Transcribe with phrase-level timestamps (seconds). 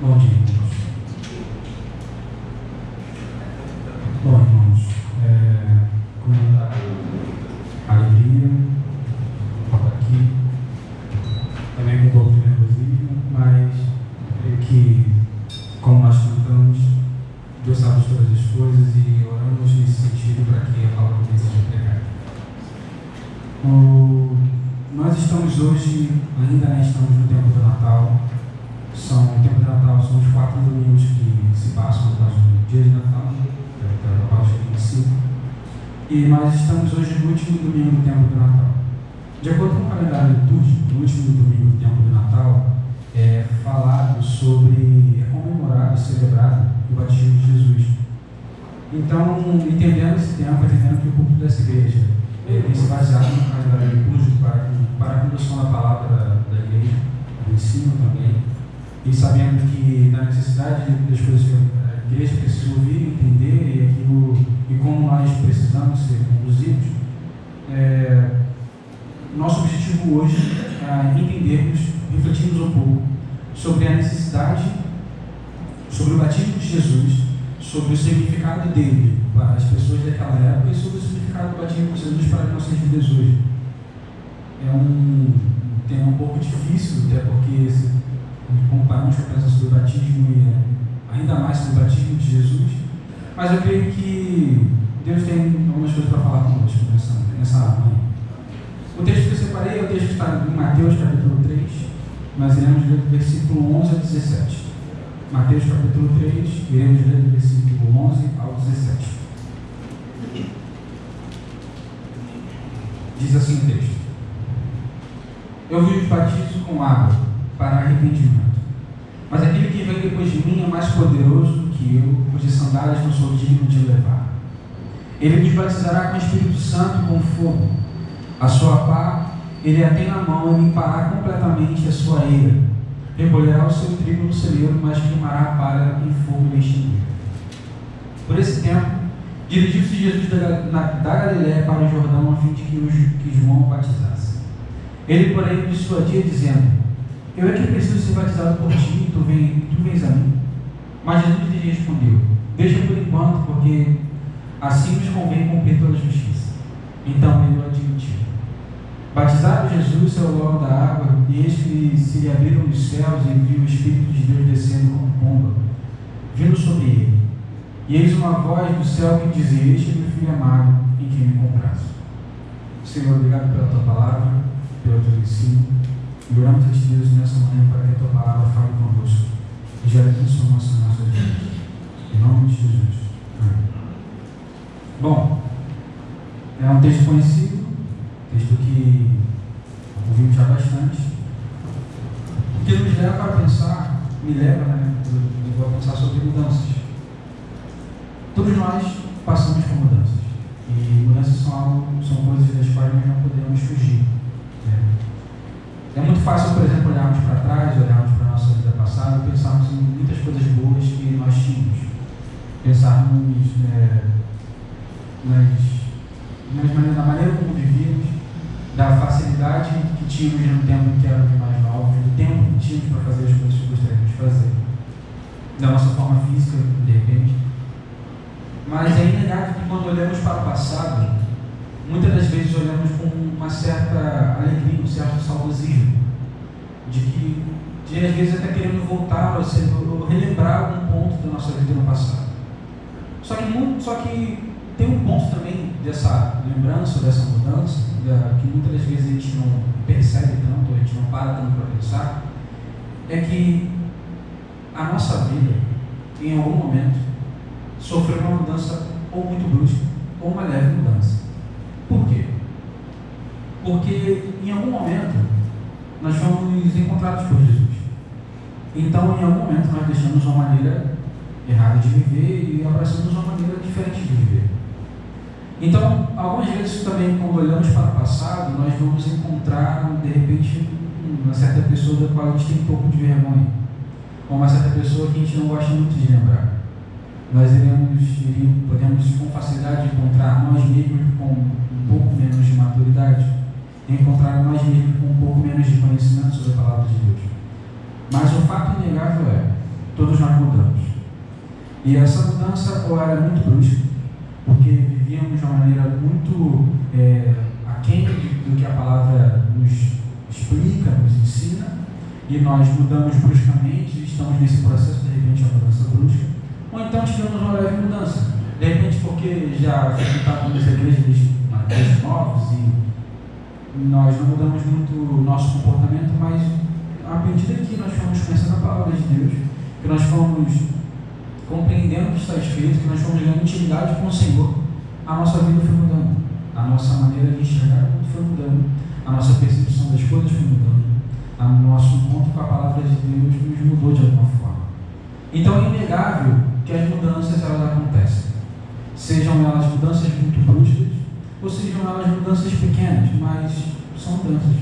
[0.00, 0.22] Irmãos.
[4.22, 4.80] Bom, irmãos,
[5.24, 5.88] é,
[6.22, 6.30] com
[7.92, 8.50] alegria,
[9.64, 10.18] estar aqui,
[11.76, 13.72] também com um pouco de nervosismo, mas
[14.40, 15.06] creio que,
[15.80, 16.78] como nós cantamos,
[17.64, 21.40] Deus sabe todas as coisas e oramos nesse sentido para que a palavra de Deus
[21.40, 22.02] seja pregada.
[24.94, 28.28] Nós estamos hoje, ainda né, estamos no tempo do Natal,
[28.98, 32.68] são, o tempo de Natal são os quatro domingos que se passam por causa do
[32.68, 35.08] dia de Natal, que é o Natal dia 25.
[36.10, 38.68] E nós estamos hoje no último domingo do tempo do Natal.
[39.42, 42.76] De acordo com o calendário litúrgico, no último domingo do tempo do Natal,
[43.14, 47.86] é falado sobre, é comemorado celebrado o batismo de Jesus.
[48.92, 52.06] Então, entendendo esse tempo, entendendo que o culto dessa igreja
[52.46, 56.64] ele tem se baseado no calendário litúrgico para, para a condução da palavra da, da
[56.64, 56.94] igreja,
[57.46, 58.47] do ensino também,
[59.04, 64.46] e sabendo que da necessidade das coisas que a igreja precisa ouvir, entender e, aquilo,
[64.70, 66.84] e como nós precisamos ser conduzidos,
[67.70, 68.30] é,
[69.36, 70.36] nosso objetivo hoje
[70.82, 71.80] é entendermos,
[72.12, 73.02] refletirmos um pouco
[73.54, 74.64] sobre a necessidade,
[75.90, 77.22] sobre o batismo de Jesus,
[77.60, 81.92] sobre o significado dele para as pessoas daquela época e sobre o significado do batismo
[81.92, 83.38] de Jesus para as nossas vidas hoje.
[84.66, 85.34] É um
[85.86, 87.70] tema um pouco difícil, até porque
[88.48, 92.30] se comparamos com a presença do batismo e é, ainda mais com o batismo de
[92.30, 92.70] Jesus,
[93.36, 94.68] mas eu creio que
[95.04, 97.98] Deus tem algumas coisas para falar conosco nessa, nessa manhã.
[98.98, 101.60] O texto que eu separei é o texto que está em Mateus capítulo 3,
[102.38, 104.64] nós iremos ler do versículo 11 a 17.
[105.30, 109.08] Mateus capítulo 3, iremos ler do versículo 11 ao 17.
[113.20, 113.96] Diz assim o texto:
[115.68, 117.27] Eu vos batizo com água
[117.58, 118.58] para arrependimento.
[119.30, 123.12] Mas aquele que vem depois de mim é mais poderoso que eu, cujas sandálias não
[123.12, 124.28] sou digno de levar.
[125.20, 127.70] Ele vos batizará com o Espírito Santo com fogo.
[128.40, 129.28] A sua pá
[129.64, 132.54] ele a tem na mão e limpará completamente a sua eira.
[133.16, 137.02] Recolherá o seu trigo no celeiro, mas queimará a palha em fogo extinguido.
[138.26, 138.86] Por esse tempo,
[139.48, 143.40] dirigiu-se Jesus da, na, da Galiléia para o Jordão a fim de que, os, que
[143.40, 144.38] João o batizasse.
[145.08, 146.70] Ele, porém, dissuadia, dizendo:
[147.38, 150.32] Eu é que preciso ser batizado por ti, tu, vem, tu vens a mim.
[151.04, 152.18] Mas Jesus lhe respondeu:
[152.56, 153.98] Deixa por enquanto, porque
[154.60, 156.54] assim nos convém cumprir toda a justiça.
[157.06, 158.18] Então ele admitiu.
[159.14, 163.38] Batizado Jesus saiu logo da água, e eis que se lhe abriram os céus e
[163.38, 165.54] viu o Espírito de Deus descendo como pomba,
[166.34, 167.18] vindo sobre ele.
[167.88, 171.28] E eis uma voz do céu que dizia: Este é meu filho amado, em quem
[171.28, 171.86] me comprazo.
[172.84, 174.32] Senhor, obrigado pela tua palavra,
[174.82, 175.78] pelo teu ensino.
[176.30, 179.26] E oramos a ti, Deus, nessa manhã para que a tua palavra fale conosco
[179.84, 181.48] e gere transformação em nossas vidas.
[182.14, 182.94] Em nome de Jesus.
[183.40, 183.64] Amém.
[185.00, 185.42] Bom,
[186.60, 187.66] é um texto conhecido,
[188.32, 189.10] texto que
[190.08, 190.98] ouvimos já bastante,
[192.66, 194.94] que nos leva a pensar, me leva, né,
[195.60, 196.76] a pensar sobre mudanças.
[198.34, 198.84] Todos nós
[199.24, 200.18] passamos por mudanças.
[200.68, 204.02] E mudanças são, algo, são coisas das quais nós não podemos fugir.
[204.66, 205.07] né?
[205.96, 209.30] É muito fácil, por exemplo, olharmos para trás, olharmos para a nossa vida passada e
[209.30, 211.78] pensarmos em muitas coisas boas que nós tínhamos.
[212.62, 214.04] Pensarmos é,
[215.24, 215.48] nas,
[216.54, 218.06] nas maneiras, na maneira como vivíamos,
[218.76, 222.90] da facilidade que tínhamos no tempo em que éramos mais novos, do tempo que tínhamos
[222.90, 224.50] para fazer as coisas que gostaríamos de fazer,
[225.58, 227.34] da nossa forma física, de repente.
[228.68, 231.16] Mas é inegável que quando olhamos para o passado,
[231.90, 235.96] muitas das vezes olhamos com uma certa alegria, um certo saudosismo,
[236.90, 237.44] de que,
[237.86, 241.72] de às vezes até queremos voltar ou, ser, ou relembrar algum ponto da nossa vida
[241.72, 242.26] no passado.
[243.22, 248.46] Só que, muito, só que tem um ponto também dessa lembrança, dessa mudança, da, que
[248.48, 252.24] muitas das vezes a gente não percebe tanto, a gente não para tanto para pensar,
[253.08, 253.70] é que
[254.74, 255.54] a nossa vida,
[256.20, 256.98] em algum momento,
[257.78, 259.86] sofreu uma mudança ou muito brusca
[260.20, 261.18] ou uma leve mudança.
[261.88, 262.37] Por quê?
[263.64, 265.14] Porque em algum momento
[266.02, 267.68] nós fomos encontrados por Jesus.
[268.76, 270.94] Então, em algum momento, nós deixamos uma maneira
[271.48, 274.44] errada de viver e abraçamos uma maneira diferente de viver.
[275.60, 280.68] Então, algumas vezes também, quando olhamos para o passado, nós vamos encontrar, de repente,
[281.24, 283.46] uma certa pessoa da qual a gente tem um pouco de vergonha,
[284.30, 286.58] ou uma certa pessoa que a gente não gosta muito de lembrar.
[287.32, 293.37] Nós iremos, iríamos, podemos com facilidade encontrar nós mesmos com um pouco menos de maturidade,
[293.88, 297.20] encontrar nós mesmos com um pouco menos de conhecimento sobre a palavra de Deus.
[298.12, 299.50] Mas o fato inegável é
[299.96, 300.80] todos nós mudamos.
[301.84, 303.82] E essa mudança ou era muito brusca,
[304.44, 307.34] porque vivíamos de uma maneira muito é,
[307.66, 309.72] aquém do que a palavra nos
[310.30, 311.66] explica, nos ensina,
[312.28, 316.26] e nós mudamos bruscamente, estamos nesse processo, de repente, a mudança brusca,
[316.72, 321.16] ou então tivemos uma leve mudança, de repente porque já frequentávamos as igrejas,
[321.64, 322.87] igrejas novas e
[323.76, 326.40] nós não mudamos muito o nosso comportamento, mas
[327.04, 329.32] à medida que nós fomos conhecendo a palavra de Deus,
[329.82, 330.52] que nós fomos
[331.48, 334.54] compreendendo o que está escrito, que nós fomos ganhando intimidade com o Senhor,
[335.06, 336.16] a nossa vida foi mudando,
[336.54, 338.70] a nossa maneira de enxergar foi mudando,
[339.06, 340.84] a nossa percepção das coisas foi mudando,
[341.40, 344.58] o nosso encontro com a palavra de Deus nos mudou de alguma forma.
[345.32, 346.34] Então é inegável
[346.66, 348.32] que as mudanças elas acontecem,
[348.96, 350.97] sejam elas mudanças muito bruscas,
[351.42, 353.52] ou sejam elas mudanças pequenas, mas
[353.96, 354.56] são mudanças,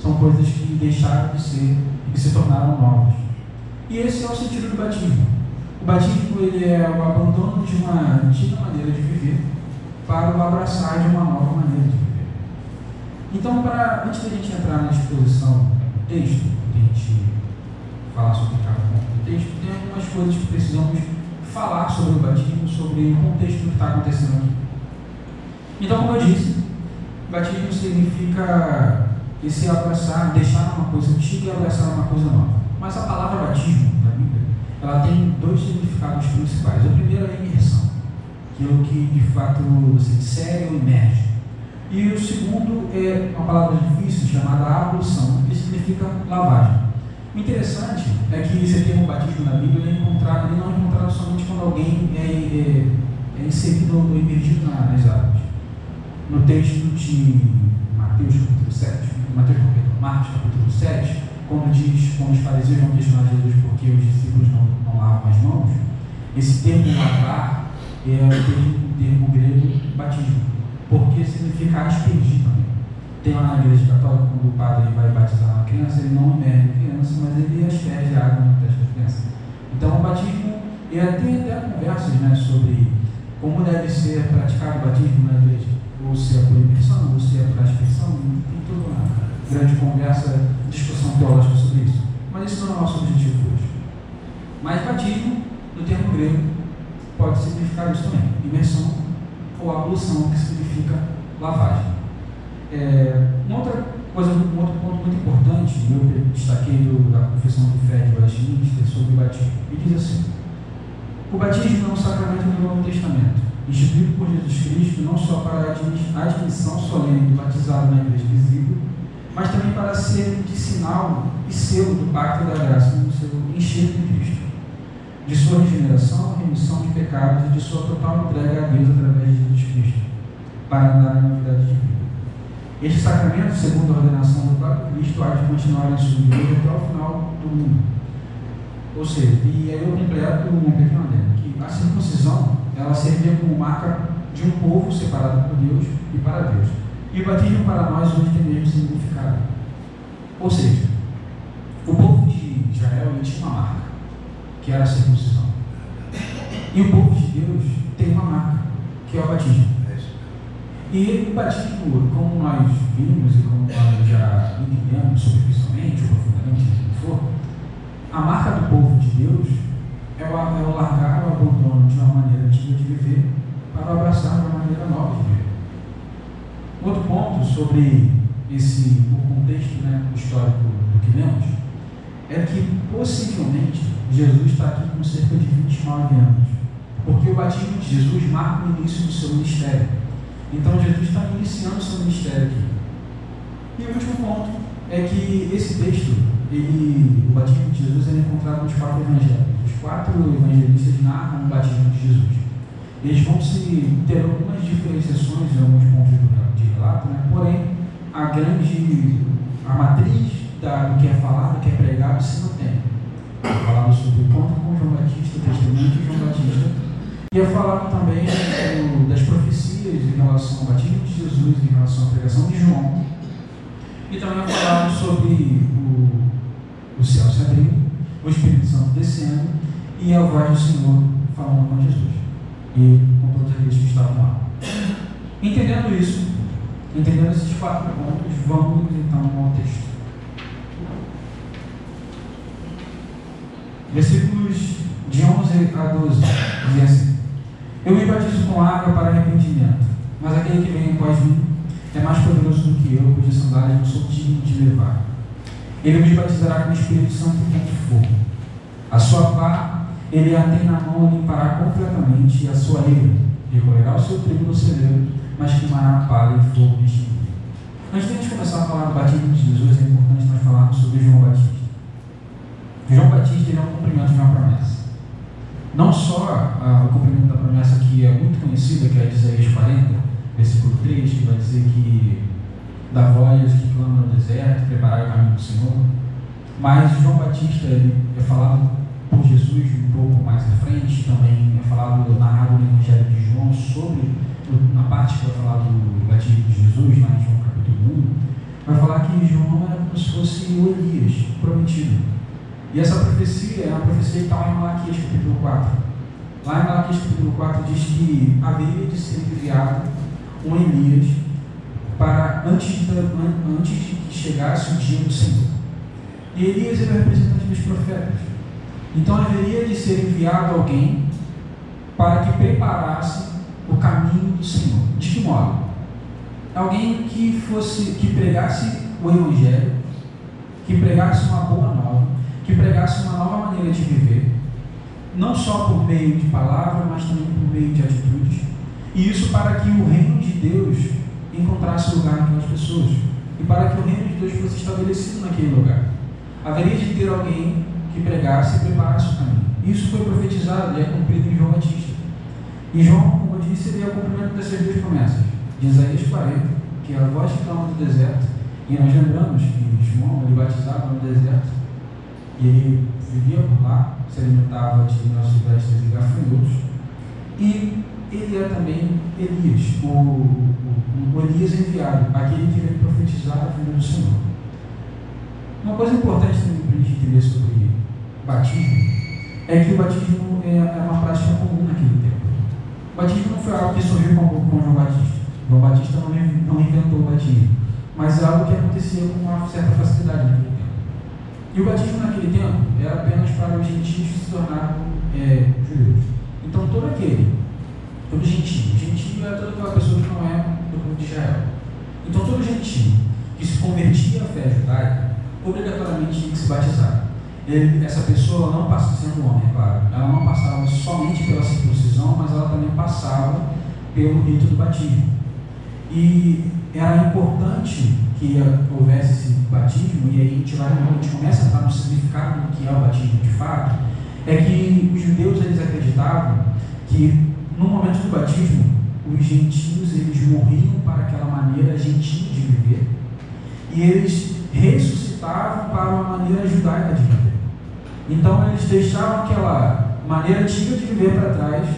[0.00, 1.76] são coisas que deixaram de ser
[2.08, 3.14] e que se tornaram novas.
[3.90, 5.26] E esse é o sentido do batismo.
[5.80, 9.44] O batismo ele é o abandono de uma antiga maneira de viver
[10.06, 12.26] para o abraçar de uma nova maneira de viver.
[13.34, 17.26] Então, para, antes da gente entrar na exposição do texto, a gente
[18.14, 20.98] falar sobre cada ponto do texto, tem algumas coisas que precisamos
[21.52, 24.67] falar sobre o batismo, sobre o contexto que está acontecendo aqui.
[25.80, 26.56] Então, como eu disse,
[27.30, 29.08] batismo significa
[29.42, 32.58] esse abraçar, deixar uma coisa antiga e abraçar uma coisa nova.
[32.80, 34.42] Mas a palavra batismo, na Bíblia,
[34.82, 36.84] ela tem dois significados principais.
[36.84, 37.88] O primeiro é a imersão
[38.58, 41.28] que é o que de fato você insere ou imerge.
[41.90, 46.88] E o segundo é uma palavra difícil chamada ablução, que significa lavagem.
[47.34, 51.10] O interessante é que esse termo batismo na Bíblia é encontrado, ele não é encontrado
[51.12, 55.27] somente quando alguém é, é, é inserido ou emergido nas águas.
[56.30, 57.40] No texto de
[57.96, 58.98] Mateus capítulo 7,
[59.34, 64.04] Mateus capítulo, Marcos capítulo 7, quando diz, quando os fariseus vão questionar Jesus porque os
[64.04, 65.70] discípulos não, não lavam as mãos,
[66.36, 67.70] esse termo lavar
[68.06, 70.42] é o termo grego batismo,
[70.90, 72.66] porque significa aspergir também.
[73.24, 76.68] Tem lá na igreja católica, quando o padre vai batizar uma criança, ele não emerge
[76.68, 79.22] a criança, mas ele asperge a água no teste da criança.
[79.74, 80.58] Então, o batismo,
[80.92, 82.92] e tem até conversas né, sobre
[83.40, 85.77] como deve ser praticado o batismo na igreja,
[86.08, 88.18] ou se é por imersão, ou se é por aspersão,
[88.48, 89.04] tem toda uma
[89.50, 92.02] grande conversa, discussão teológica sobre isso.
[92.32, 93.68] Mas isso não é o nosso objetivo hoje.
[94.62, 95.44] Mas batismo,
[95.76, 96.38] no termo grego,
[97.16, 98.90] pode significar isso também, imersão
[99.60, 100.98] ou ablução, que significa
[101.40, 101.92] lavagem.
[102.72, 103.84] É, uma outra
[104.14, 108.86] coisa, um outro ponto muito importante, eu destaquei do, da confissão de fé de Westminster
[108.86, 110.24] sobre o batismo, e diz assim,
[111.32, 115.58] o batismo é um sacramento do Novo Testamento, instituído por Jesus Cristo não só para
[115.60, 118.76] a admissão solene do batizado na igreja visível,
[119.34, 123.98] mas também para ser de sinal e selo do pacto da graça no seu enxerto
[123.98, 124.48] em Cristo
[125.28, 129.44] de sua regeneração, remissão de pecados e de sua total entrega a Deus através de
[129.44, 130.00] Jesus Cristo,
[130.70, 131.98] para andar em novidade de vida.
[132.82, 136.70] Este sacramento, segundo a ordenação do próprio Cristo, há de continuar em sua igreja até
[136.70, 137.82] o final do mundo.
[138.96, 143.58] Ou seja, e aí eu completo um pequeno adendo, que a circuncisão, ela servia como
[143.58, 143.98] marca
[144.34, 145.84] de um povo separado por Deus
[146.14, 146.68] e para Deus.
[147.12, 149.38] E o batismo para nós hoje tem o mesmo significado.
[150.38, 150.86] Ou seja,
[151.86, 153.80] o povo de Israel tinha uma marca
[154.62, 155.44] que era a circuncisão.
[156.72, 157.64] E o povo de Deus
[157.96, 158.58] tem uma marca,
[159.10, 159.78] que é o batismo.
[160.90, 162.66] E o batismo, como nós
[162.96, 167.20] vimos e como nós já entendemos superficialmente ou profundamente, se for,
[168.10, 169.48] a marca do povo de Deus
[170.46, 173.30] o largar o abandono de uma maneira antiga de viver
[173.74, 175.46] para abraçar uma maneira nova de viver.
[176.84, 178.12] Outro ponto sobre
[178.50, 180.58] esse o contexto né, histórico
[180.92, 181.44] do que lemos
[182.30, 186.48] é que possivelmente Jesus está aqui com cerca de 29 anos.
[187.04, 189.88] Porque o batismo de Jesus marca o início do seu ministério.
[190.52, 192.64] Então Jesus está iniciando seu ministério aqui.
[193.78, 194.50] E o último ponto
[194.90, 196.16] é que esse texto,
[196.50, 199.47] ele, o batismo de Jesus, é encontrado nos quatro evangelhos.
[199.80, 202.38] Quatro evangelistas narram o batismo de Jesus.
[203.04, 206.14] Eles vão se ter algumas diferenciações em alguns pontos
[206.56, 207.24] de relato, né?
[207.30, 207.78] porém
[208.12, 209.20] a grande,
[209.64, 212.82] a matriz da, do que é falado, do que é pregado, se mantém
[213.42, 216.70] falado sobre o encontro com João Batista, o testemunho de João Batista.
[217.32, 222.08] E é falado também do, das profecias em relação ao batismo de Jesus, em relação
[222.08, 223.04] à pregação de João.
[224.10, 226.08] E também é falado sobre o,
[226.98, 227.88] o céu se abrindo,
[228.24, 229.58] o Espírito Santo descendo
[230.00, 231.02] e a voz do Senhor
[231.36, 232.12] falando com Jesus.
[232.76, 234.40] E com todos aqueles que estavam lá.
[235.42, 236.28] Entendendo isso,
[236.94, 239.88] entendendo esses quatro pontos, vamos então ao texto.
[243.92, 244.56] versículos
[245.10, 246.20] de 11 a 12,
[246.68, 247.16] dizem assim:
[247.84, 249.86] Eu me batizo com água para arrependimento,
[250.20, 251.44] mas aquele que vem após mim
[251.94, 255.02] é mais poderoso do que eu, cujas sandálias não sou digno de levar.
[255.84, 258.14] Ele me batizará com o Espírito Santo e com fogo.
[258.90, 259.77] A sua pá
[260.10, 264.54] ele a tem na mão limpará completamente, a sua ira recolherá o seu trigo no
[264.54, 265.06] celeiro,
[265.38, 267.28] mas queimará a palha e fogo extinguido.
[267.92, 270.76] Antes de a gente começar a falar do batismo de Jesus, é importante nós falarmos
[270.76, 271.58] sobre João Batista.
[272.90, 274.78] João Batista ele é um cumprimento de uma promessa.
[275.74, 279.94] Não só ah, o cumprimento da promessa que é muito conhecida, que é Isaías 40,
[280.36, 282.22] versículo 3, que vai dizer que
[282.92, 285.72] da voz que clama no deserto, preparar o caminho do Senhor.
[286.60, 288.70] Mas João Batista ele é falado
[289.10, 293.52] por Jesus um pouco mais à frente, também é falado, narrado no Evangelho de João
[293.52, 294.10] sobre,
[294.74, 298.04] na parte que vai falar do batismo de Jesus, lá em João capítulo
[298.66, 301.98] 1, vai falar que João era como se fosse o Elias prometido.
[302.74, 305.70] E essa profecia é uma profecia que está lá em Malaquias capítulo 4.
[306.44, 309.88] Lá em Malaquias capítulo 4 diz que haveria de ser enviado
[310.44, 311.06] um Elias
[311.96, 312.98] para antes de,
[313.58, 315.48] antes de que chegasse o dia do Senhor.
[316.36, 318.27] E Elias era representante dos profetas.
[318.96, 321.04] Então haveria de ser enviado alguém
[321.96, 323.28] para que preparasse
[323.68, 324.80] o caminho do Senhor.
[324.98, 325.58] De que modo?
[326.54, 329.72] Alguém que fosse, que pregasse o Evangelho,
[330.66, 332.06] que pregasse uma boa nova,
[332.44, 334.34] que pregasse uma nova maneira de viver,
[335.16, 338.40] não só por meio de palavra, mas também por meio de atitudes.
[338.94, 340.78] E isso para que o reino de Deus
[341.32, 342.90] encontrasse lugar naquelas pessoas
[343.38, 345.84] e para que o reino de Deus fosse estabelecido naquele lugar.
[346.44, 347.67] Haveria de ter alguém
[347.98, 349.44] que pregasse e preparasse o caminho.
[349.64, 351.92] Isso foi profetizado e é cumprido em João Batista.
[352.72, 355.24] E João, como disse, ele é o cumprimento dessas duas promessas.
[355.60, 356.40] De Isaías 40,
[356.84, 358.26] que é a voz que clama no deserto.
[358.68, 361.48] E nós lembramos que João ele batizava no deserto.
[362.40, 366.52] E ele vivia por lá, se alimentava de nossos silvestres e gafanhotos.
[367.38, 370.54] E ele é também Elias, o, o,
[371.14, 374.14] o Elias enviado, aquele que veio profetizar a vinda do Senhor.
[375.64, 377.68] Uma coisa importante também para a gente entender sobre
[378.28, 378.90] batismo
[379.48, 382.28] é que o batismo é, é uma prática comum naquele tempo.
[382.92, 385.18] O batismo não foi algo que surgiu com, com João Batista.
[385.48, 387.48] João Batista não, não inventou o batismo,
[387.96, 390.76] mas é algo que acontecia com uma certa facilidade naquele tempo.
[391.54, 394.76] E o batismo naquele tempo era apenas para os gentios se tornaram
[395.16, 396.04] é, judeus.
[396.44, 397.34] Então todo aquele
[398.10, 398.76] todo gentio.
[398.76, 400.36] Gentio é toda aquela pessoa que não é
[400.70, 401.44] do povo de Israel.
[402.06, 402.92] Então todo gentio
[403.38, 405.16] que se convertia à fé judaica,
[405.46, 407.07] obrigatoriamente tinha que se batizar.
[407.48, 412.14] Ele, essa pessoa não passava, sendo homem, é claro, ela não passava somente pela circuncisão,
[412.18, 413.54] mas ela também passava
[413.94, 415.04] pelo rito do batismo.
[415.90, 418.42] E era importante que
[418.78, 422.40] houvesse esse batismo, e aí a gente, vai, a gente começa a estar no significado
[422.42, 423.76] do que é o batismo de fato,
[424.26, 426.44] é que os judeus eles acreditavam
[426.86, 428.64] que no momento do batismo,
[429.10, 432.88] os gentios eles morriam para aquela maneira gentil de viver
[433.72, 437.27] e eles ressuscitavam para uma maneira judaica de viver.
[438.08, 441.68] Então eles deixavam aquela maneira antiga de viver para trás,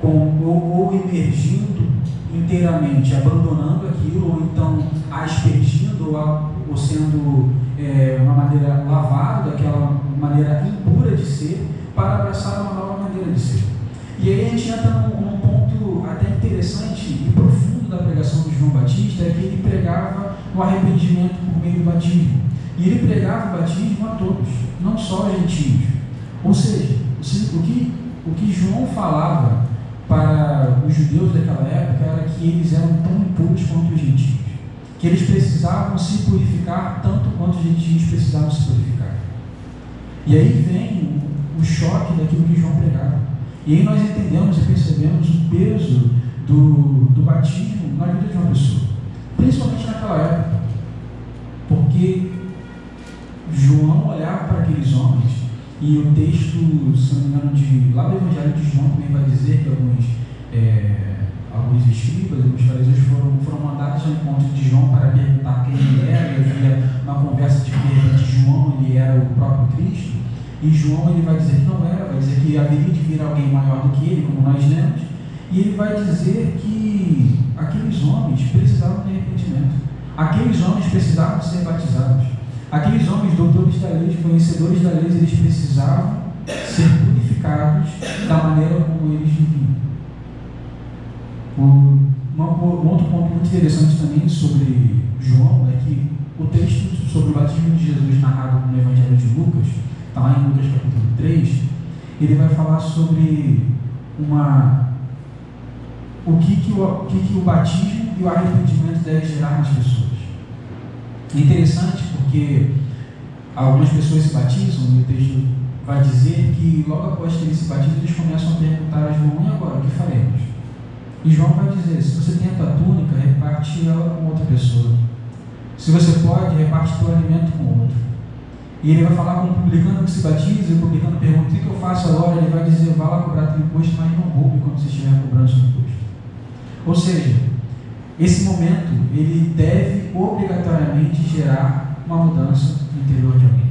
[0.00, 0.08] com,
[0.44, 1.86] ou, ou emergindo
[2.34, 10.66] inteiramente, abandonando aquilo, ou então aspergindo, ou, ou sendo é, uma maneira lavada, daquela maneira
[10.66, 13.64] impura de ser, para abraçar uma nova maneira de ser.
[14.18, 18.58] E aí a gente entra num, num, ponto até interessante e profundo da pregação de
[18.58, 22.45] João Batista, é que ele pregava o arrependimento por meio do batismo.
[22.78, 24.48] E ele pregava o batismo a todos,
[24.80, 25.88] não só aos gentios.
[26.44, 26.96] Ou seja,
[27.54, 27.92] o que,
[28.26, 29.66] o que João falava
[30.06, 34.36] para os judeus daquela época era que eles eram tão impuros quanto os gentios.
[34.98, 39.16] Que eles precisavam se purificar tanto quanto os gentios precisavam se purificar.
[40.26, 41.20] E aí vem
[41.58, 43.20] o, choque daquilo que João pregava.
[43.66, 46.10] E aí nós entendemos e percebemos o peso
[46.46, 48.82] do, do batismo na vida de uma pessoa,
[49.36, 50.60] principalmente naquela época,
[51.68, 52.30] porque
[53.56, 55.46] João olhava para aqueles homens
[55.80, 59.24] e o texto, se não me engano, de, lá do Evangelho de João também vai
[59.24, 60.06] dizer que alguns,
[60.52, 61.16] é,
[61.52, 66.10] alguns escribas, alguns fariseus foram, foram mandados ao encontro de João para perguntar quem ele
[66.10, 70.16] era, e havia uma conversa de que de João ele era o próprio Cristo.
[70.62, 73.52] E João ele vai dizer que não era, vai dizer que haveria de vir alguém
[73.52, 75.02] maior do que ele, como nós lemos.
[75.52, 79.76] E ele vai dizer que aqueles homens precisavam de arrependimento.
[80.16, 82.35] Aqueles homens precisavam ser batizados.
[82.70, 87.90] Aqueles homens, doutores da lei, conhecedores da lei, eles precisavam ser purificados
[88.28, 89.76] da maneira como eles viviam.
[91.58, 92.06] Um,
[92.38, 97.86] outro ponto muito interessante também sobre João é que o texto sobre o batismo de
[97.86, 99.66] Jesus narrado no Evangelho de Lucas
[100.16, 101.66] Está lá em Lucas capítulo
[102.18, 103.66] ele vai falar sobre
[104.18, 104.94] uma
[106.24, 109.68] o que, que, o, o, que, que o batismo e o arrependimento devem gerar nas
[109.68, 110.16] pessoas.
[111.34, 112.72] É interessante porque
[113.54, 115.48] algumas pessoas se batizam, e o texto
[115.86, 119.46] vai dizer que logo após eles se batizam, eles começam a perguntar a João, e
[119.46, 120.40] agora, o que faremos?
[121.24, 124.94] E João vai dizer, se você tem a tua túnica, reparte ela com outra pessoa.
[125.78, 127.96] Se você pode, reparte teu alimento com outro.
[128.82, 131.58] E ele vai falar com o publicano que se batiza, e o publicano pergunta, o
[131.58, 132.40] que eu faço agora?
[132.40, 135.48] Ele vai dizer, vá lá cobrar teu imposto, mas não roube quando você estiver cobrando
[135.48, 135.96] seu imposto.
[136.86, 137.36] Ou seja,
[138.18, 143.66] esse momento, ele deve obrigatoriamente gerar uma mudança no interior de alguém.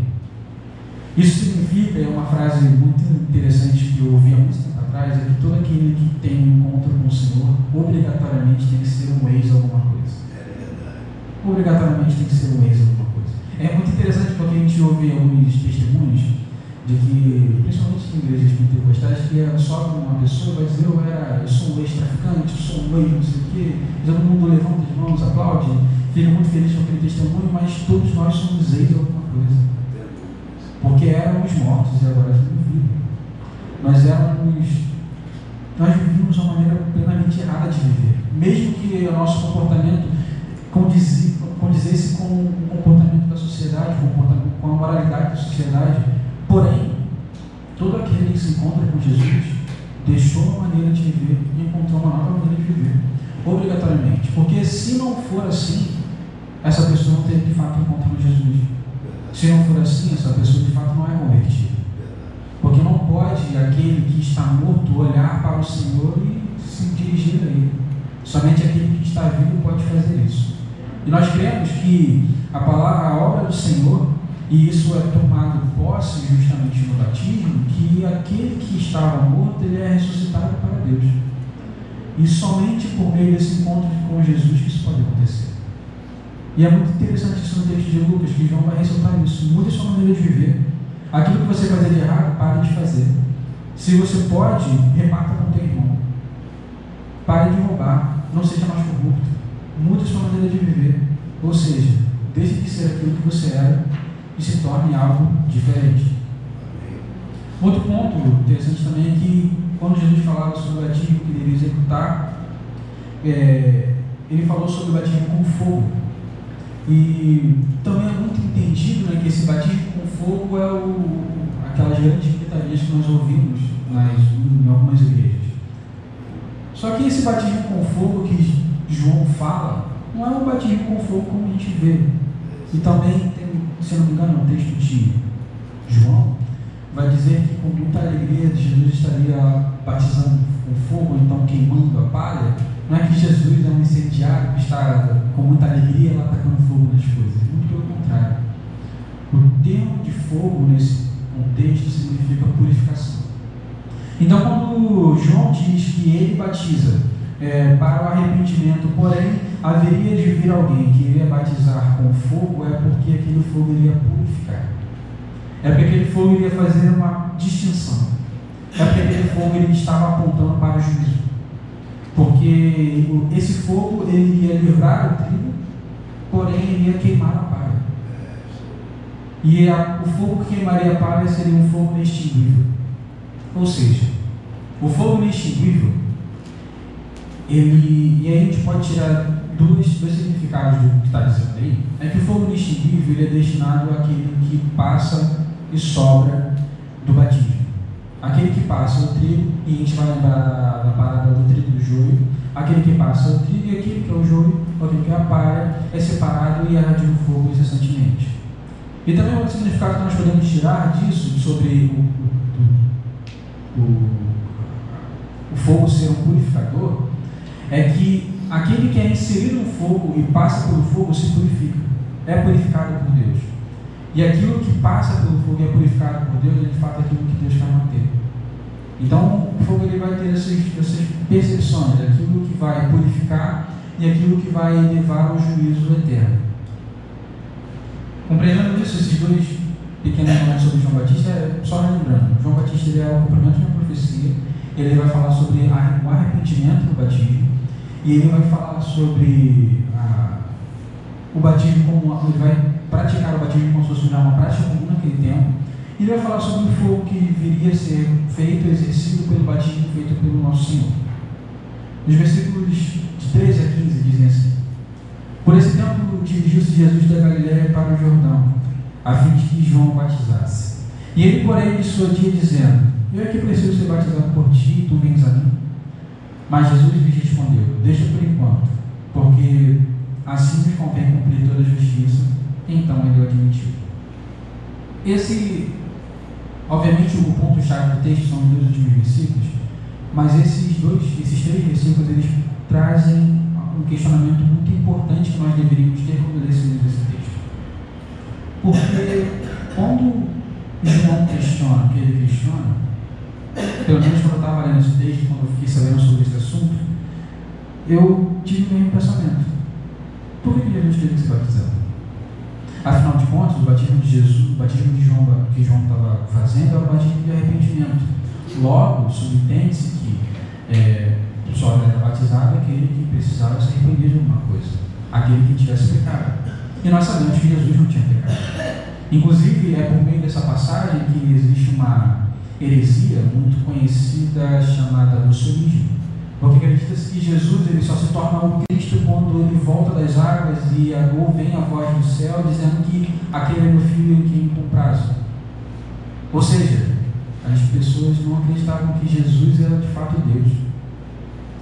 [1.17, 5.25] Isso significa, é uma frase muito interessante que eu ouvi há muito tempo atrás, é
[5.25, 9.29] que todo aquele que tem um encontro com o Senhor, obrigatoriamente tem que ser um
[9.29, 10.15] ex alguma coisa.
[11.47, 13.31] Obrigatoriamente tem que ser um ex alguma coisa.
[13.59, 16.21] É muito interessante porque a gente ouve alguns testemunhos
[16.85, 21.39] de que, principalmente em igrejas pentecostais, que é só uma pessoa vai dizer, eu, era,
[21.41, 23.75] eu sou um ex-traficante, eu sou um ex não sei o quê,
[24.05, 25.71] todo mundo levanta as mãos, aplaude,
[26.15, 29.55] fica muito feliz com aquele testemunho, mas todos nós somos ex alguma coisa.
[30.81, 32.89] Porque éramos mortos e agora estamos vivos.
[33.83, 34.85] Nós éramos.
[35.77, 38.17] Nós vivíamos uma maneira plenamente errada de viver.
[38.33, 40.07] Mesmo que o nosso comportamento
[40.71, 43.95] condizesse com o comportamento da sociedade,
[44.61, 46.15] com a moralidade da sociedade,
[46.47, 46.91] Porém,
[47.77, 49.43] todo aquele que se encontra com Jesus
[50.05, 52.95] deixou uma maneira de viver e encontrou uma nova maneira de viver,
[53.45, 54.31] obrigatoriamente.
[54.31, 55.87] Porque se não for assim,
[56.65, 58.57] essa pessoa não teve de fato encontro com Jesus.
[59.31, 61.75] Se não for assim, essa pessoa de fato não é convertida.
[62.59, 67.45] Porque não pode aquele que está morto olhar para o Senhor e se dirigir a
[67.45, 67.71] Ele.
[68.23, 70.55] Somente aquele que está vivo pode fazer isso.
[71.05, 74.09] E nós cremos que a palavra, a obra do Senhor,
[74.49, 79.93] e isso é tomado posse justamente no batismo, que aquele que estava morto, ele é
[79.93, 81.03] ressuscitado para Deus.
[82.17, 85.54] E somente por meio desse encontro com Jesus que isso pode acontecer.
[86.57, 89.53] E é muito interessante isso no texto de Lucas, que João vai ressaltar isso.
[89.53, 90.61] Mude a sua maneira de viver.
[91.11, 93.07] Aquilo que você fazer de errado, pare de fazer.
[93.75, 95.97] Se você pode, reparta com teu irmão.
[97.25, 98.25] Pare de roubar.
[98.33, 99.27] Não seja mais corrupto.
[99.81, 101.01] Mude a sua maneira de viver.
[101.43, 101.91] Ou seja,
[102.33, 103.85] deixe de ser aquilo que você era
[104.37, 106.15] e se torne algo diferente.
[107.61, 112.33] Outro ponto interessante também é que quando Jesus falava sobre o batismo que deveria executar,
[113.23, 113.93] é,
[114.29, 115.91] ele falou sobre o batismo com fogo.
[116.87, 121.23] E também é muito entendido né, que esse batismo com fogo é o,
[121.67, 123.59] aquelas grandes gritarias que nós ouvimos
[123.91, 125.41] nas, em algumas igrejas.
[126.73, 131.23] Só que esse batismo com fogo que João fala, não é um batismo com fogo
[131.23, 132.01] como a gente vê.
[132.73, 133.45] E também tem
[133.85, 135.11] se não me engano, no texto de
[135.87, 136.35] João,
[136.95, 139.37] vai dizer que com muita alegria Jesus estaria
[139.85, 142.55] batizando com fogo, então queimando a palha.
[142.89, 146.89] Não é que Jesus é um incendiário que está com muita alegria lá atacando fogo
[146.93, 147.41] nas coisas.
[147.51, 148.37] Muito pelo contrário.
[149.33, 153.25] O termo de fogo nesse contexto significa purificação.
[154.21, 157.01] Então, quando João diz que ele batiza
[157.41, 162.77] é, para o arrependimento, porém haveria de vir alguém que iria batizar com fogo, é
[162.77, 164.69] porque aquele fogo iria purificar.
[165.63, 168.09] É porque aquele fogo iria fazer uma distinção.
[168.77, 171.24] É porque aquele fogo ele estava apontando para o juízo.
[172.15, 175.53] Porque esse fogo ele ia livrar o trigo,
[176.31, 177.75] porém ele ia queimar a palha.
[179.43, 182.65] E a, o fogo que queimaria a palha seria um fogo inextinguível.
[183.53, 184.05] Ou seja,
[184.81, 185.91] o fogo inextinguível
[187.49, 191.79] ele, e aí a gente pode tirar dois, dois significados do que está dizendo aí.
[191.99, 196.55] É que o fogo inextinguível ele é destinado àquele que passa e sobra
[197.05, 197.64] do batismo.
[198.25, 201.83] Aquele que passa o trigo, e a gente vai lembrar da, da do trigo do
[201.83, 202.17] joio.
[202.55, 205.19] Aquele que passa o trigo e aquele que é o joio, aquele que é a
[205.19, 208.29] palha, é separado e arde no fogo incessantemente.
[209.05, 214.09] E também outro significado que nós podemos tirar disso, sobre o, o, o,
[215.53, 217.03] o fogo ser um purificador,
[217.69, 221.77] é que aquele que é inserido no fogo e passa pelo fogo se purifica,
[222.25, 223.54] é purificado por Deus.
[224.15, 227.21] E aquilo que passa pelo fogo e é purificado por Deus é de fato aquilo
[227.23, 228.07] que Deus quer manter.
[229.01, 234.37] Então o fogo ele vai ter essas, essas percepções, aquilo que vai purificar e aquilo
[234.37, 236.39] que vai levar ao juízo eterno.
[238.29, 239.45] Compreendendo isso, esses dois
[240.01, 243.65] pequenos momentos sobre João Batista, é só lembrando, João Batista ele é o cumprimento de
[243.65, 244.31] uma profecia,
[244.77, 247.49] ele vai falar sobre o arrependimento do batismo,
[248.03, 250.34] e ele vai falar sobre a,
[251.35, 255.17] o batismo como ele vai praticar o batismo como se fosse uma prática comum naquele
[255.17, 255.53] tempo.
[255.99, 259.89] E ele vai falar sobre o fogo que viria a ser feito, exercido pelo batismo
[259.93, 260.91] feito pelo nosso Senhor.
[262.07, 264.53] Os versículos de 13 a 15 dizem assim:
[265.43, 268.53] Por esse tempo dirigiu-se Jesus da Galiléia para o Jordão,
[269.03, 270.85] a fim de que João batizasse.
[271.15, 274.95] E ele, porém, dissuadia, dizendo: Eu é que preciso ser batizado por ti, e tu
[274.97, 275.51] vens a mim.
[276.49, 278.69] Mas Jesus lhe respondeu: Deixa por enquanto,
[279.13, 279.79] porque
[280.25, 282.23] assim me convém cumprir toda a justiça.
[282.67, 283.69] Então ele o admitiu.
[285.05, 285.69] Esse,
[286.67, 289.45] obviamente, o ponto-chave do texto são os dois últimos versículos,
[290.13, 292.25] mas esses dois, esses três versículos, eles
[292.67, 293.45] trazem
[293.77, 297.35] um questionamento muito importante que nós deveríamos ter quando decidimos esse texto.
[298.63, 299.27] Porque
[299.75, 300.27] quando
[300.83, 302.77] João questiona que ele questiona,
[303.85, 306.73] pelo menos quando eu estava lendo esse texto, quando eu fiquei sabendo sobre esse assunto,
[307.87, 309.54] eu tive o mesmo pensamento.
[310.45, 311.65] Por que Jesus teve que se batizar?
[312.85, 316.69] Afinal de contas, o batismo de Jesus, o batismo de João que João estava fazendo
[316.69, 318.05] era o batismo de arrependimento.
[318.61, 320.19] Logo, subentende-se que
[320.69, 321.17] é,
[321.51, 324.69] só era batizado aquele que precisava se arrepender de alguma coisa,
[325.11, 326.33] aquele que tivesse pecado.
[326.83, 328.85] E nós sabemos que Jesus não tinha pecado.
[329.11, 332.27] Inclusive, é por meio dessa passagem que existe uma
[332.61, 335.89] heresia muito conhecida chamada lucionismo.
[336.39, 340.57] Porque acredita-se que Jesus ele só se torna o Cristo quando ele volta das águas
[340.77, 340.93] e
[341.35, 345.15] vem a voz do céu dizendo que aquele é meu filho quem com prazo.
[346.33, 346.95] Ou seja,
[347.45, 350.51] as pessoas não acreditavam que Jesus era de fato Deus.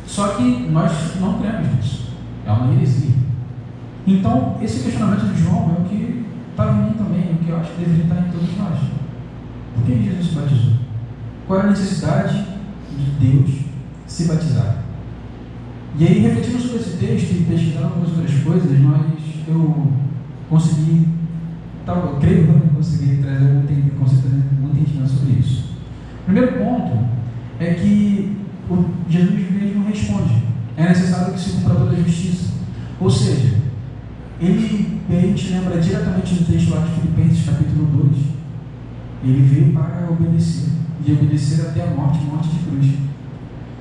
[0.08, 2.14] Só que nós não cremos nisso.
[2.46, 3.14] É uma heresia.
[4.06, 7.50] Então, esse questionamento de João é o que está em mim também, é o que
[7.50, 8.80] eu acho que deveria estar em todos nós.
[9.76, 10.74] Por que Jesus se batizou?
[11.48, 12.46] Qual é a necessidade
[12.92, 13.63] de Deus
[14.14, 14.84] se batizar?
[15.98, 19.02] E aí, refletindo sobre esse texto e pesquisando algumas outras coisas, nós,
[19.48, 19.92] eu
[20.50, 21.08] consegui,
[21.84, 25.74] tal, eu creio que eu consegui trazer algum entendimento sobre isso.
[26.22, 27.06] O primeiro ponto
[27.60, 28.38] é que
[29.10, 30.44] Jesus mesmo responde:
[30.78, 32.54] é necessário que se cumpra toda a justiça.
[33.00, 33.56] Ou seja,
[34.40, 38.18] ele, a gente lembra diretamente do texto lá de Filipenses, capítulo 2.
[39.26, 40.70] Ele veio para obedecer,
[41.06, 43.13] e obedecer até a morte morte de cruz.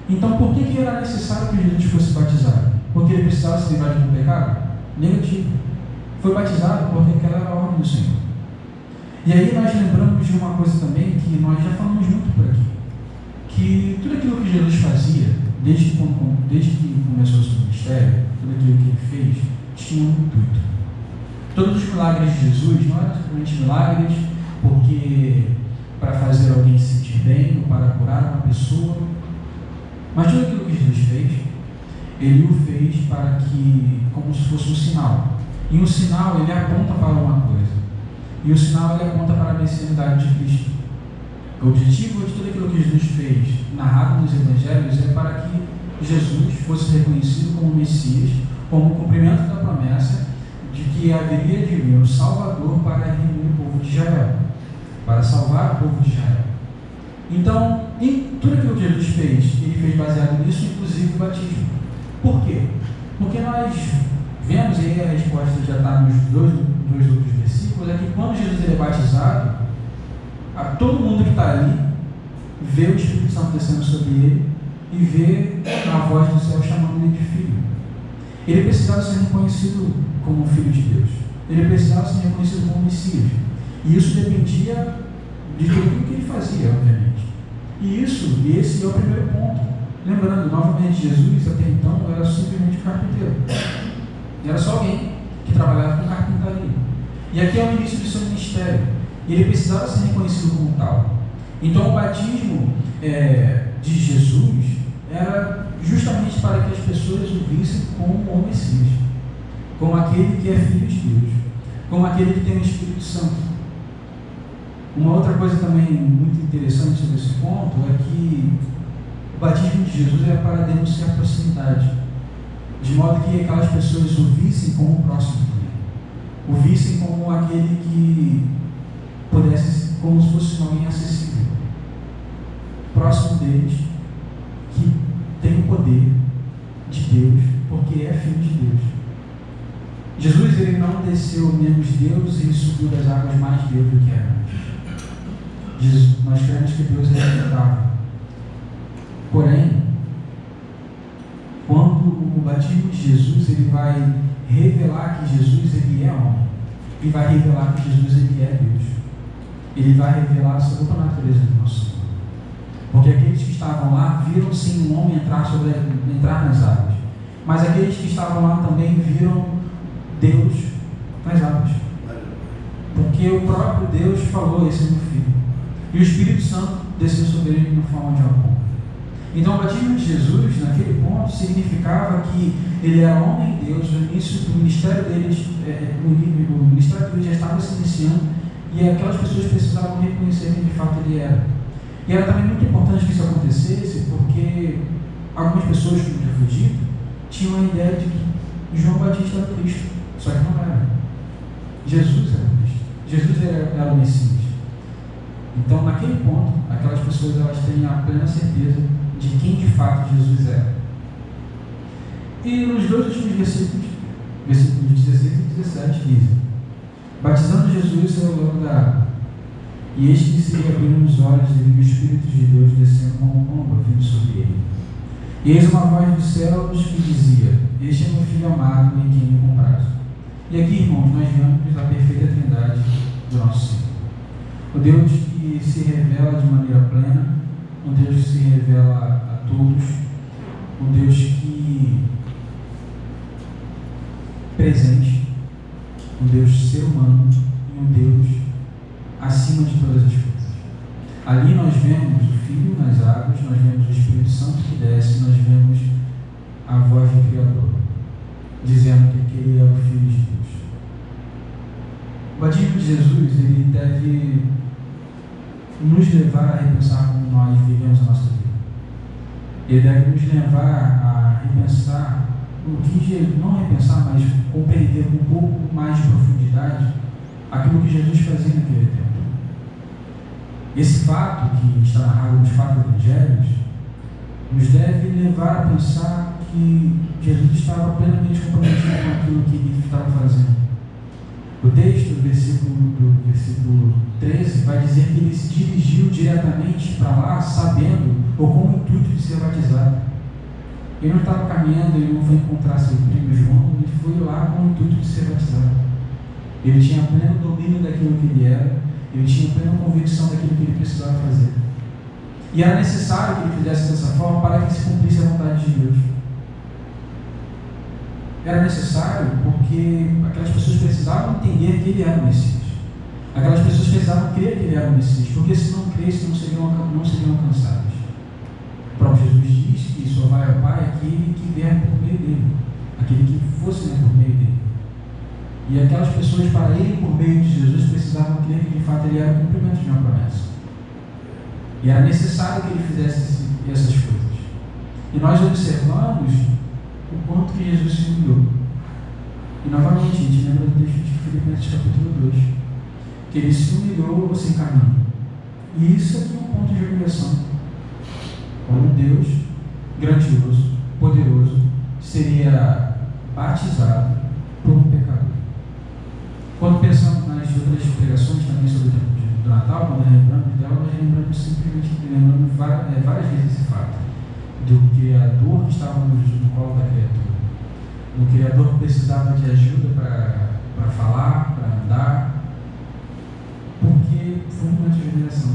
[0.08, 2.72] Então, por que, que era necessário que Jesus fosse batizado?
[2.92, 4.62] Porque ele precisava se livrar de um pecado?
[4.98, 5.50] Negativo.
[6.20, 8.16] Foi batizado porque aquela era a ordem do Senhor.
[9.24, 12.62] E aí nós lembramos de uma coisa também que nós já falamos muito por aqui.
[13.48, 15.28] Que tudo aquilo que Jesus fazia,
[15.62, 16.08] desde que,
[16.50, 19.36] desde que começou o seu ministério, tudo aquilo que ele fez,
[19.76, 20.60] tinha um intuito.
[21.54, 24.12] Todos os milagres de Jesus não eram simplesmente milagres
[24.62, 25.44] porque
[26.00, 28.96] para fazer alguém se sentir bem ou para curar uma pessoa,
[30.14, 31.32] mas tudo aquilo que Jesus fez,
[32.20, 35.28] ele o fez para que, como se fosse um sinal.
[35.70, 37.72] E um sinal ele aponta para uma coisa.
[38.44, 40.70] E o sinal ele aponta para a messianidade de Cristo.
[41.62, 45.62] O objetivo de tudo aquilo que Jesus fez, narrado nos evangelhos, é para que
[46.04, 48.30] Jesus fosse reconhecido como Messias,
[48.68, 50.26] como cumprimento da promessa
[50.74, 54.36] de que haveria de vir um Salvador para remir o povo de Israel,
[55.06, 56.51] para salvar o povo de Israel.
[57.32, 61.66] Então, em tudo aquilo que Jesus fez, ele fez baseado nisso, inclusive o batismo.
[62.22, 62.62] Por quê?
[63.18, 63.74] Porque nós
[64.46, 66.52] vemos, aí a resposta já está nos dois,
[66.90, 69.62] dois outros versículos, é que quando Jesus é batizado,
[70.54, 71.78] a todo mundo que está ali
[72.60, 74.52] vê o Espírito Santo descendo sobre ele
[74.92, 75.56] e vê
[75.90, 77.54] a voz do céu chamando ele de filho.
[78.46, 81.08] Ele precisava ser reconhecido como filho de Deus.
[81.48, 83.24] Ele precisava ser reconhecido como Messias.
[83.84, 84.96] E isso dependia
[85.58, 87.11] de tudo que ele fazia, obviamente.
[87.82, 89.60] E isso, e esse é o primeiro ponto.
[90.06, 93.34] Lembrando, novamente, Jesus até então era simplesmente carpinteiro.
[94.46, 95.12] Era só alguém
[95.44, 96.70] que trabalhava com carpintaria.
[97.32, 98.86] E aqui é o início do seu ministério.
[99.28, 101.18] Ele precisava ser reconhecido como tal.
[101.60, 104.64] Então o batismo é, de Jesus
[105.10, 108.88] era justamente para que as pessoas o vissem como o Messias,
[109.78, 111.32] como aquele que é filho de Deus,
[111.90, 113.51] como aquele que tem o Espírito Santo.
[114.96, 118.52] Uma outra coisa também muito interessante sobre esse ponto é que
[119.36, 121.90] o batismo de Jesus era para denunciar proximidade,
[122.82, 125.52] de modo que aquelas pessoas o vissem como o próximo
[126.48, 128.44] o vissem como aquele que
[129.30, 131.46] pudesse, como se fosse alguém acessível,
[132.92, 133.78] próximo deles,
[134.74, 134.92] que
[135.40, 136.12] tem o poder
[136.90, 138.80] de Deus, porque é filho de Deus.
[140.18, 144.41] Jesus ele não desceu menos Deus e subiu das águas mais Deus do que era
[145.82, 146.24] antes.
[146.24, 147.84] Nós cremos que Deus é imutável.
[149.32, 149.82] Porém,
[151.66, 154.14] quando o batismo de Jesus ele vai
[154.48, 156.46] revelar que Jesus ele é homem
[157.02, 158.82] e vai revelar que Jesus ele é Deus.
[159.74, 162.02] ele vai revelar a natureza do nosso Senhor.
[162.92, 165.70] Porque aqueles que estavam lá viram sim um homem entrar, sobre,
[166.14, 166.94] entrar nas águas.
[167.46, 169.46] Mas aqueles que estavam lá também viram
[170.20, 170.52] Deus
[171.24, 171.70] nas águas.
[172.94, 175.21] Porque o próprio Deus falou: Esse é meu filho.
[175.92, 178.52] E o Espírito Santo desceu sobre ele na forma de pomba.
[179.34, 184.12] Então, o batismo de Jesus, naquele ponto, significava que ele era homem e Deus, o
[184.12, 188.20] início do ministério deles, é, o, ministério dele já estava se iniciando,
[188.74, 191.46] e aquelas pessoas precisavam reconhecer quem de fato ele era.
[192.06, 194.78] E era também muito importante que isso acontecesse, porque
[195.34, 196.78] algumas pessoas, como já foi dito,
[197.30, 200.86] tinham a ideia de que João Batista era Cristo, só que não era.
[201.86, 202.80] Jesus era Cristo.
[203.08, 204.41] Jesus era, era o Messias.
[205.56, 208.80] Então, naquele ponto, aquelas pessoas elas têm a plena certeza
[209.20, 210.72] de quem de fato Jesus é.
[212.44, 213.86] E nos dois últimos versículos,
[214.46, 216.24] versículos 16 e 17, diz:
[217.22, 219.06] Batizando Jesus saiu logo da água,
[219.96, 223.44] e eis que se abriram os olhos e viu o Espírito de Deus descendo como
[223.46, 224.56] pomba vindo sobre ele.
[225.44, 229.32] E eis uma voz dos céus que dizia: Este é meu filho amado em quem
[229.32, 229.86] me comprazo.
[230.50, 232.80] E aqui, irmãos, nós vemos a perfeita trindade
[233.30, 233.91] do nosso Senhor.
[234.74, 237.32] O Deus que se revela de maneira plena
[237.86, 239.82] um Deus que se revela a todos,
[240.80, 241.98] um Deus que
[244.56, 245.28] presente,
[246.20, 247.28] um Deus ser humano
[247.74, 248.26] e um Deus
[249.20, 250.52] acima de todas as coisas.
[251.26, 255.34] Ali nós vemos o Filho nas águas, nós vemos o Espírito Santo que desce, nós
[255.34, 255.78] vemos
[256.68, 257.70] a voz do Criador,
[258.64, 260.48] dizendo que ele é o Filho de Deus.
[262.36, 264.61] O batismo de Jesus, ele deve
[265.82, 268.42] nos levar a repensar como nós vivemos a nossa vida.
[269.68, 272.28] Ele deve nos levar a repensar,
[272.66, 276.86] o que não repensar, mas compreender com um pouco mais de profundidade
[277.50, 279.02] aquilo que Jesus fazia naquele tempo.
[280.76, 283.46] Esse fato que está narrado nos quatro evangelhos
[284.52, 290.10] nos deve levar a pensar que Jesus estava plenamente comprometido com aquilo que ele estava
[290.10, 290.61] fazendo.
[291.64, 297.10] O texto do versículo, do versículo 13 vai dizer que ele se dirigiu diretamente para
[297.10, 299.98] lá, sabendo ou com o intuito de ser batizado.
[301.00, 304.64] Ele não estava caminhando, ele não foi encontrar seu primo João, ele foi lá com
[304.64, 305.70] o intuito de ser batizado.
[306.64, 308.78] Ele tinha pleno domínio daquilo que ele era,
[309.14, 311.52] ele tinha plena convicção daquilo que ele precisava fazer.
[312.54, 315.78] E era necessário que ele fizesse dessa forma para que se cumprisse a vontade de
[315.78, 316.11] Deus
[318.44, 322.62] era necessário porque aquelas pessoas precisavam entender que ele era o Messias.
[323.34, 326.70] Aquelas pessoas precisavam crer que ele era o Messias, porque se não crescem, não seriam,
[326.70, 327.92] não seriam alcançadas.
[328.94, 332.46] O próprio Jesus diz que só vai ao Pai aquele que vier por meio dele,
[333.00, 334.52] aquele que fosse né, por meio dele.
[335.70, 339.18] E aquelas pessoas, para irem por meio de Jesus, precisavam crer que de fato ele
[339.18, 340.42] era o cumprimento de uma promessa.
[341.82, 344.32] E era necessário que ele fizesse essas coisas.
[345.14, 346.32] E nós observamos
[347.12, 348.46] o quanto que Jesus se humilhou.
[349.64, 352.44] E novamente, a gente lembra do texto de Filipenses capítulo 2,
[353.30, 354.96] que ele se humilhou sem caminho.
[355.78, 357.38] E isso é um ponto de humilhação.
[358.66, 359.26] Como Deus
[360.00, 361.62] grandioso, poderoso,
[362.00, 362.96] seria
[363.34, 364.16] batizado
[364.62, 365.22] por um pecador.
[366.58, 370.94] Quando pensamos nas outras pregações também sobre o tempo do Natal, quando lembramos dela, nós
[371.00, 374.02] lembramos simplesmente, lembramos várias, é, várias vezes esse fato
[374.66, 377.32] do Criador que estava no, no colo da criatura.
[378.18, 379.88] O Criador que precisava de ajuda
[380.74, 382.44] para falar, para andar,
[383.80, 385.52] porque foi um momento de humilhação.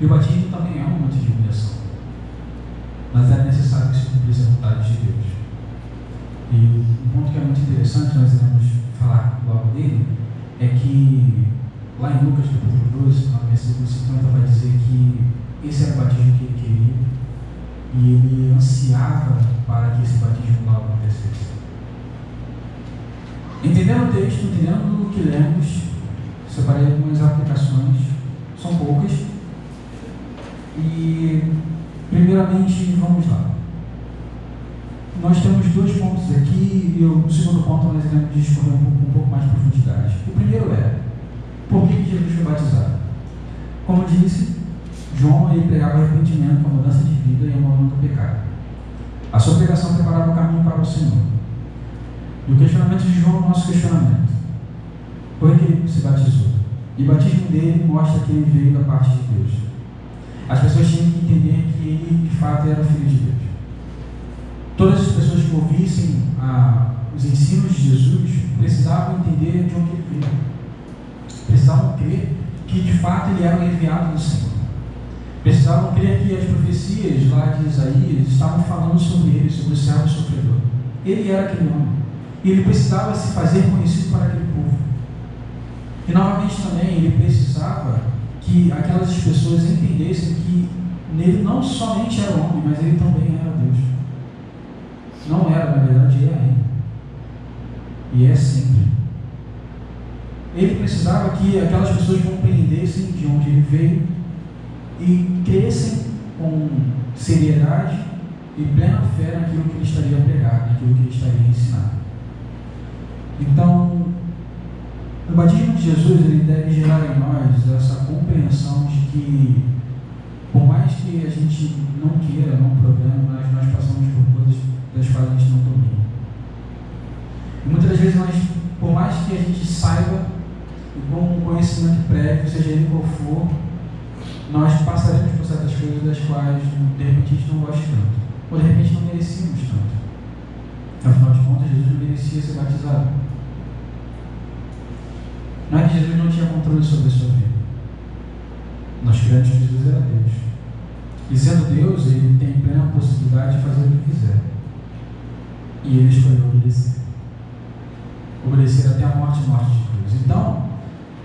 [0.00, 1.74] E o batismo também é um momento de humilhação.
[3.12, 5.26] Mas é necessário que se cumprisse a vontade de Deus.
[6.52, 8.64] E um ponto que é muito interessante, nós iremos
[8.98, 10.06] falar logo dele,
[10.60, 11.46] é que
[12.00, 15.20] lá em Lucas capítulo 12, no versículo 50, vai dizer que
[15.64, 17.13] esse era o batismo que ele queria
[17.96, 21.54] e ele ansiava para que esse batismo logo acontecesse.
[23.62, 25.82] Entendendo o texto, entendendo o que lemos,
[26.48, 27.96] separei algumas aplicações,
[28.60, 29.12] são poucas.
[30.76, 31.52] E,
[32.10, 33.52] primeiramente, vamos lá.
[35.22, 39.30] Nós temos dois pontos aqui, e o segundo ponto nós iremos discorrer um um pouco
[39.30, 40.14] mais de profundidade.
[40.26, 40.98] O primeiro é,
[41.68, 42.94] por que Jesus foi batizado?
[43.86, 44.56] Como disse,
[45.16, 48.38] João ele pregava arrependimento, uma mudança de vida e uma do pecado.
[49.32, 51.18] A sua pregação preparava o caminho para o Senhor.
[52.46, 54.28] E o questionamento de João é o nosso questionamento.
[55.40, 56.48] Por que ele se batizou?
[56.96, 59.52] E o batismo dele mostra que ele veio da parte de Deus.
[60.48, 63.34] As pessoas tinham que entender que ele, de fato, era o Filho de Deus.
[64.76, 70.04] Todas as pessoas que ouvissem ah, os ensinos de Jesus precisavam entender de onde ele
[70.10, 70.32] veio.
[71.46, 74.52] Precisavam crer que de fato ele era o enviado do Senhor.
[75.44, 80.08] Precisavam crer que as profecias lá de Isaías estavam falando sobre ele, sobre o servo
[80.08, 80.56] sofredor.
[81.04, 81.88] Ele era aquele homem.
[82.42, 84.78] E ele precisava se fazer conhecido para aquele povo.
[86.08, 88.00] E novamente também ele precisava
[88.40, 90.68] que aquelas pessoas entendessem que
[91.14, 93.78] nele não somente era homem, mas ele também era Deus.
[95.28, 96.64] Não era, na verdade, é ainda.
[98.14, 98.88] E é sempre.
[100.56, 104.13] Ele precisava que aquelas pessoas compreendessem de onde ele veio
[105.00, 106.04] e crescem
[106.38, 106.68] com
[107.14, 107.98] seriedade
[108.56, 111.94] e plena fé naquilo que ele estaria a pregar, naquilo que ele estaria a ensinar.
[113.40, 114.06] Então,
[115.28, 119.64] o batismo de Jesus ele deve gerar em nós essa compreensão de que,
[120.52, 124.60] por mais que a gente não queira, não programa, nós, nós passamos por coisas
[124.94, 126.04] das quais a gente não domina.
[127.66, 128.34] E muitas vezes, nós,
[128.78, 130.26] por mais que a gente saiba,
[130.96, 133.48] e com um conhecimento prévio, seja ele qual for,
[134.52, 136.62] nós passaremos por certas coisas das quais,
[136.98, 138.24] de repente, a gente não gosta tanto.
[138.50, 139.94] Ou de repente não merecíamos tanto.
[141.04, 143.08] Afinal de contas, Jesus merecia ser batizado.
[145.70, 147.54] Não é que Jesus não tinha controle sobre a sua vida.
[149.02, 150.32] Nós cremos que Jesus era Deus.
[151.30, 154.40] E sendo Deus, ele tem plena possibilidade de fazer o que quiser.
[155.82, 157.00] E ele escolheu obedecer.
[158.46, 160.22] Obedecer até a morte morte de cruz.
[160.24, 160.73] Então,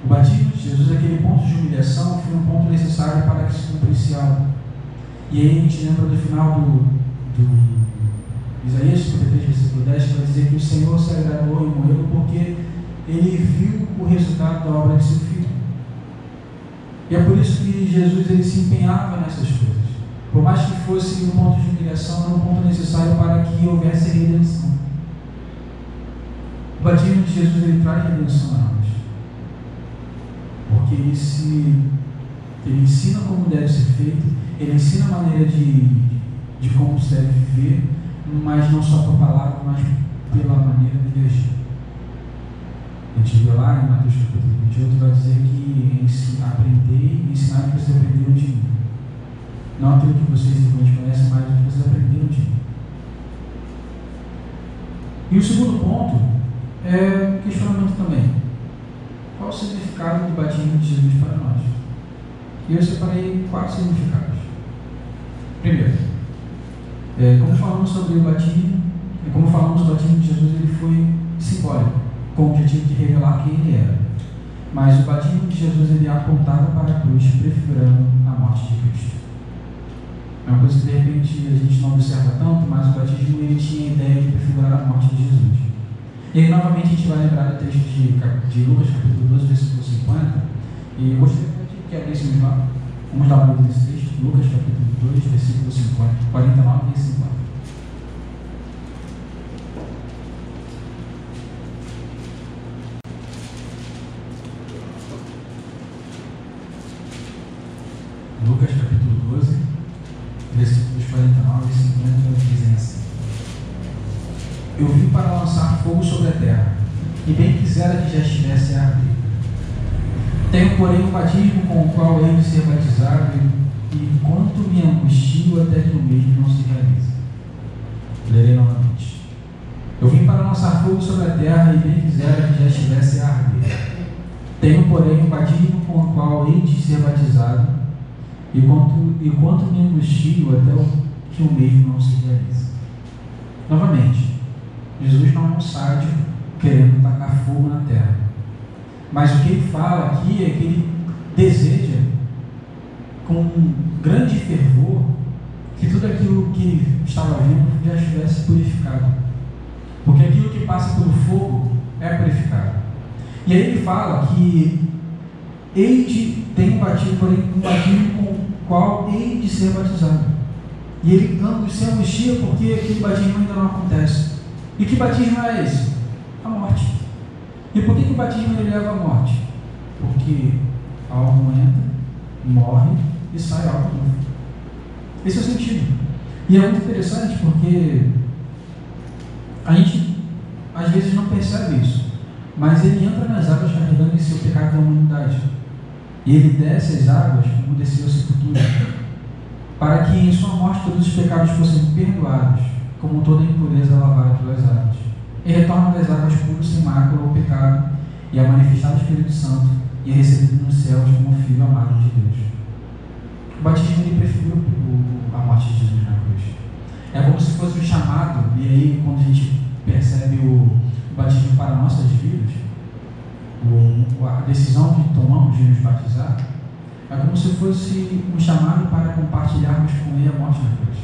[0.03, 3.67] o batismo de Jesus, aquele ponto de humilhação, foi um ponto necessário para que se
[3.67, 4.47] cumprisse algo.
[5.31, 6.77] E aí a gente lembra do final do,
[7.37, 7.79] do
[8.65, 12.55] Isaías 53, versículo 10, que vai dizer que o Senhor se agradou e morreu porque
[13.07, 15.49] ele viu o resultado da obra de seu filho.
[17.09, 19.69] E é por isso que Jesus ele se empenhava nessas coisas.
[20.31, 24.09] Por mais que fosse um ponto de humilhação, era um ponto necessário para que houvesse
[24.17, 24.69] redenção.
[26.79, 28.88] O batismo de Jesus ele traz redenção a nós.
[30.69, 31.75] Porque ele, se,
[32.65, 34.25] ele ensina como deve ser feito,
[34.59, 35.87] ele ensina a maneira de,
[36.61, 37.89] de como se deve viver,
[38.43, 39.81] mas não só por palavra, mas
[40.31, 41.49] pela maneira de agir.
[43.15, 45.59] A gente viu lá em Mateus capítulo 28, vai dizer que
[46.43, 48.63] aprender e ensinar que vocês aprenderam de mim.
[49.79, 52.55] Não aquilo que vocês simplesmente conhecem, mas o que vocês aprenderam de mim.
[55.31, 56.21] E o segundo ponto
[56.85, 58.38] é questionamento também.
[59.49, 61.57] Qual o significado do batismo de Jesus para nós?
[62.69, 64.37] E eu separei quatro significados.
[65.63, 65.97] Primeiro,
[67.17, 68.79] é, como falamos sobre o batismo,
[69.25, 71.99] é, como falamos, o batismo de Jesus ele foi simbólico
[72.35, 73.97] com o objetivo de revelar quem ele era.
[74.71, 79.15] Mas o batismo de Jesus ele apontava para a cruz, prefigurando a morte de Cristo.
[80.45, 83.55] É uma coisa que de repente a gente não observa tanto, mas o batismo ele
[83.55, 85.68] tinha a ideia de prefigurar a morte de Jesus.
[86.31, 88.11] E aí novamente a gente vai lembrar do texto de,
[88.53, 90.43] de Lucas capítulo 12, versículo 50.
[90.99, 91.49] E eu gostaria
[91.89, 92.67] que abrissemos lá.
[93.11, 97.29] Vamos dar uma nesse texto, Lucas capítulo 2, versículo 50, 49 e 50.
[108.45, 109.57] Lucas capítulo 12,
[110.55, 112.19] versículos 49 e 50
[112.53, 113.08] dizem assim:
[114.79, 116.77] Eu vim para lançar fogo sobre a terra,
[117.27, 119.13] e bem quisera que já estivesse a arder.
[120.53, 123.37] Tenho, porém, um batismo com o qual hei de ser batizado,
[123.91, 127.09] e quanto me angustio até que o mesmo não se realize.
[128.31, 129.19] Lerei novamente.
[130.01, 133.27] Eu vim para lançar fogo sobre a terra, e bem quisera que já estivesse a
[133.27, 133.77] arder.
[134.61, 137.67] Tenho, porém, um batismo com o qual hei de ser batizado,
[138.53, 140.71] e quanto, e quanto me angustio até
[141.35, 142.69] que o mesmo não se realize.
[143.69, 144.28] Novamente,
[145.01, 145.61] Jesus não é um
[146.59, 148.15] querendo tacar fogo na terra.
[149.11, 150.89] Mas o que ele fala aqui é que ele
[151.35, 151.99] deseja,
[153.27, 155.03] com um grande fervor,
[155.77, 159.13] que tudo aquilo que ele estava vendo já estivesse purificado.
[160.05, 162.79] Porque aquilo que passa pelo fogo é purificado.
[163.47, 164.89] E aí ele fala que
[165.75, 170.25] Eide tem um batismo, porém um batismo com o qual hei de ser batizado.
[171.03, 174.28] E ele se angustia porque aquele batismo ainda não acontece.
[174.79, 175.93] E que batismo é esse?
[176.43, 176.85] A morte.
[177.75, 179.41] E por que, que o batismo ele leva à morte?
[179.99, 180.53] Porque
[181.11, 181.83] algo entra,
[182.45, 182.97] morre
[183.33, 184.15] e sai algo novo.
[185.25, 185.99] Esse é o sentido.
[186.47, 188.05] E é muito interessante porque
[189.65, 190.17] a gente
[190.73, 192.09] às vezes não percebe isso.
[192.57, 195.41] Mas ele entra nas águas carregando em o pecado da humanidade.
[196.25, 198.61] E ele desce as águas, como desceu a sepultura,
[199.79, 202.61] para que em sua morte todos os pecados fossem perdoados,
[202.99, 204.97] como toda impureza lavada pelas águas.
[205.45, 207.89] E retorna das águas puras sem mácula ou pecado,
[208.31, 209.69] e a manifestar o Espírito Santo,
[210.05, 212.37] e é recebido nos céus como filho amado de Deus.
[213.59, 214.63] O batismo ele preferiu
[215.33, 216.55] a morte de Jesus na cruz.
[217.13, 220.77] É como se fosse um chamado, e aí quando a gente percebe o,
[221.17, 222.49] batismo para nossas vidas,
[224.23, 226.37] a decisão que tomamos de nos batizar,
[227.09, 230.97] é como se fosse um chamado para compartilharmos com Ele a morte na cruz.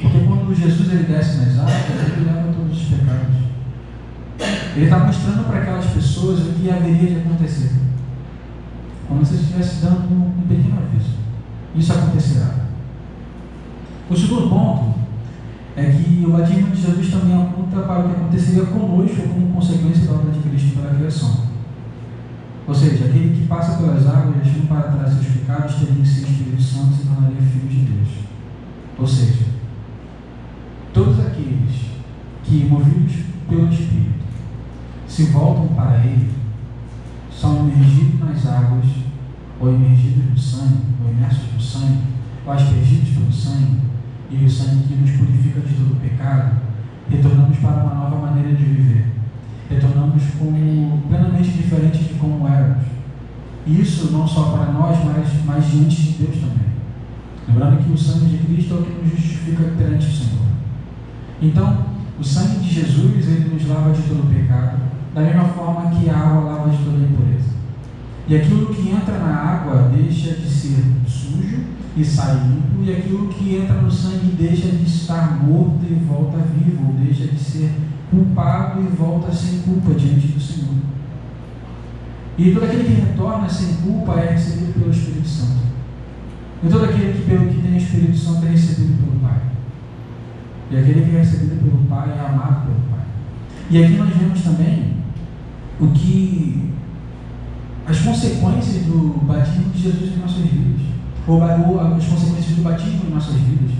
[0.00, 3.36] Porque quando Jesus ele desce nas águas, ele leva todos os pecados.
[4.76, 7.72] Ele está mostrando para aquelas pessoas o que haveria de acontecer.
[9.08, 11.16] Como se estivesse dando um pequeno aviso.
[11.74, 12.54] Isso acontecerá.
[14.08, 14.94] O segundo ponto
[15.76, 20.06] é que o batismo de Jesus também aponta para o que aconteceria conosco como consequência
[20.06, 21.48] da obra de Cristo pela criação.
[22.66, 26.28] Ou seja, aquele que passa pelas águas, deixando para trás seus pecados, teria si o
[26.28, 28.08] Espírito Santo e se tornaria filho de Deus.
[28.98, 29.46] Ou seja,
[30.92, 31.88] todos aqueles
[32.48, 33.12] que, movidos
[33.48, 34.24] pelo Espírito,
[35.06, 36.30] se voltam para Ele,
[37.30, 38.86] são imergidos nas águas,
[39.60, 42.02] ou imergidos no sangue, ou imersos no sangue,
[42.46, 43.80] ou aspergidos pelo sangue,
[44.30, 46.58] e o sangue que nos purifica de todo pecado,
[47.10, 49.06] retornamos para uma nova maneira de viver.
[49.68, 52.84] Retornamos como plenamente diferente de como éramos.
[53.66, 56.68] Isso não só para nós, mas, mas diante de Deus também.
[57.46, 60.46] Lembrando que o sangue de Cristo é o que nos justifica perante o Senhor.
[61.40, 64.80] Então, o sangue de Jesus, ele nos lava de todo pecado,
[65.14, 67.50] da mesma forma que a água lava de toda impureza.
[68.26, 71.60] E aquilo que entra na água deixa de ser sujo
[71.96, 76.38] e sai limpo, e aquilo que entra no sangue deixa de estar morto e volta
[76.38, 77.72] vivo, ou deixa de ser
[78.10, 80.74] culpado e volta sem culpa diante do Senhor.
[82.36, 85.58] E todo aquele que retorna sem culpa é recebido pelo Espírito Santo.
[86.62, 89.40] E todo aquele que, pelo que tem o Espírito Santo é recebido pelo Pai.
[90.70, 93.04] E aquele que é recebido pelo Pai é amado pelo Pai.
[93.70, 94.96] E aqui nós vemos também
[95.80, 96.72] o que
[97.86, 100.88] as consequências do batismo de Jesus em nossas vidas
[101.28, 101.44] ou,
[101.80, 103.70] as consequências do batismo em nossas vidas,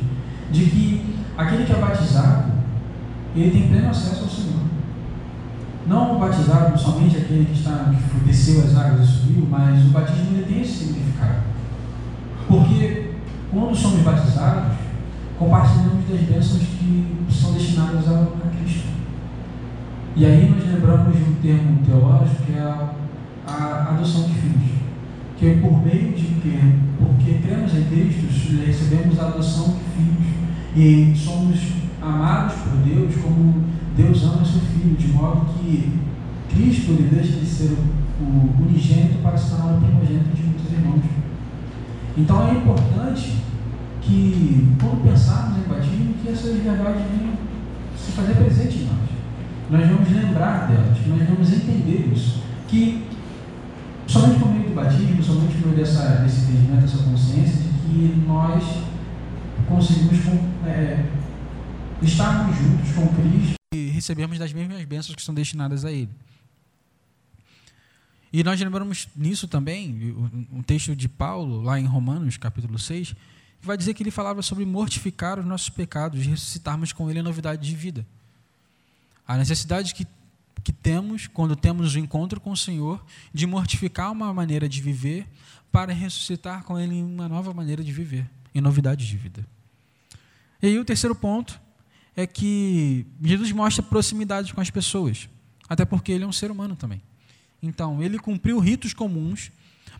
[0.52, 2.52] de que aquele que é batizado,
[3.34, 4.60] ele tem pleno acesso ao Senhor.
[5.86, 9.88] Não o batizado somente aquele que, está, que desceu as águas e subiu, mas o
[9.88, 11.38] batismo ele tem esse significado.
[12.46, 13.12] Porque
[13.50, 14.76] quando somos batizados,
[15.38, 16.77] compartilhamos das bênçãos que
[17.30, 18.26] são destinadas a,
[18.58, 18.88] Cristo.
[20.16, 22.94] E aí nós lembramos de um termo teológico que é a,
[23.46, 24.78] a adoção de filhos
[25.38, 28.26] que por meio de que, porque cremos em Cristo,
[28.66, 30.34] recebemos a adoção de filhos
[30.76, 31.60] e somos
[32.02, 33.62] amados por Deus como
[33.96, 35.92] Deus ama seu filho, de modo que
[36.50, 37.76] Cristo ele deixa de ser
[38.20, 41.04] o unigênito para se tornar o primogênito de muitos irmãos.
[42.16, 43.36] Então é importante
[44.00, 47.02] que, quando pensarmos em batismo, que essas verdades
[47.96, 49.08] se fazer presente em nós.
[49.70, 52.42] Nós vamos lembrar delas, nós vamos entender isso.
[52.66, 53.06] Que
[54.06, 58.24] somente por meio do batismo, somente por meio dessa, desse entendimento, dessa consciência, de que
[58.26, 58.64] nós
[59.68, 60.18] conseguimos
[60.66, 61.04] é,
[62.02, 66.08] estarmos juntos com Cristo e recebemos das mesmas bênçãos que são destinadas a Ele.
[68.32, 70.14] E nós lembramos nisso também,
[70.52, 73.16] um texto de Paulo, lá em Romanos, capítulo 6, que
[73.60, 77.22] vai dizer que ele falava sobre mortificar os nossos pecados e ressuscitarmos com Ele a
[77.22, 78.06] novidade de vida.
[79.26, 80.06] A necessidade que
[80.68, 83.02] que temos quando temos o encontro com o Senhor
[83.32, 85.26] de mortificar uma maneira de viver
[85.72, 89.46] para ressuscitar com Ele uma nova maneira de viver, em novidades de vida.
[90.60, 91.58] E aí o terceiro ponto
[92.14, 95.28] é que Jesus mostra proximidade com as pessoas,
[95.68, 97.00] até porque ele é um ser humano também.
[97.62, 99.50] Então, ele cumpriu ritos comuns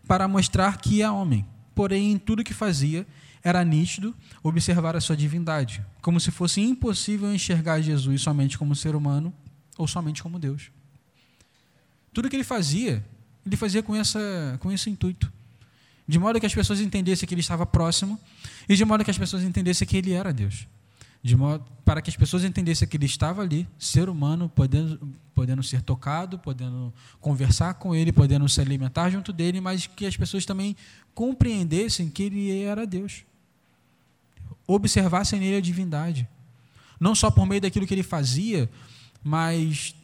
[0.06, 3.06] para mostrar que é homem, porém, em tudo que fazia,
[3.42, 8.94] era nítido observar a sua divindade, como se fosse impossível enxergar Jesus somente como ser
[8.94, 9.32] humano
[9.76, 10.70] ou somente como Deus.
[12.12, 13.04] Tudo que ele fazia,
[13.46, 15.32] ele fazia com, essa, com esse intuito.
[16.06, 18.18] De modo que as pessoas entendessem que ele estava próximo
[18.68, 20.66] e de modo que as pessoas entendessem que ele era Deus.
[21.22, 25.00] De modo, para que as pessoas entendessem que ele estava ali, ser humano, podendo,
[25.34, 30.16] podendo ser tocado, podendo conversar com ele, podendo se alimentar junto dele, mas que as
[30.16, 30.76] pessoas também
[31.14, 33.24] compreendessem que ele era Deus.
[34.66, 36.28] Observassem nele a divindade.
[37.00, 38.70] Não só por meio daquilo que ele fazia,
[39.22, 39.94] mas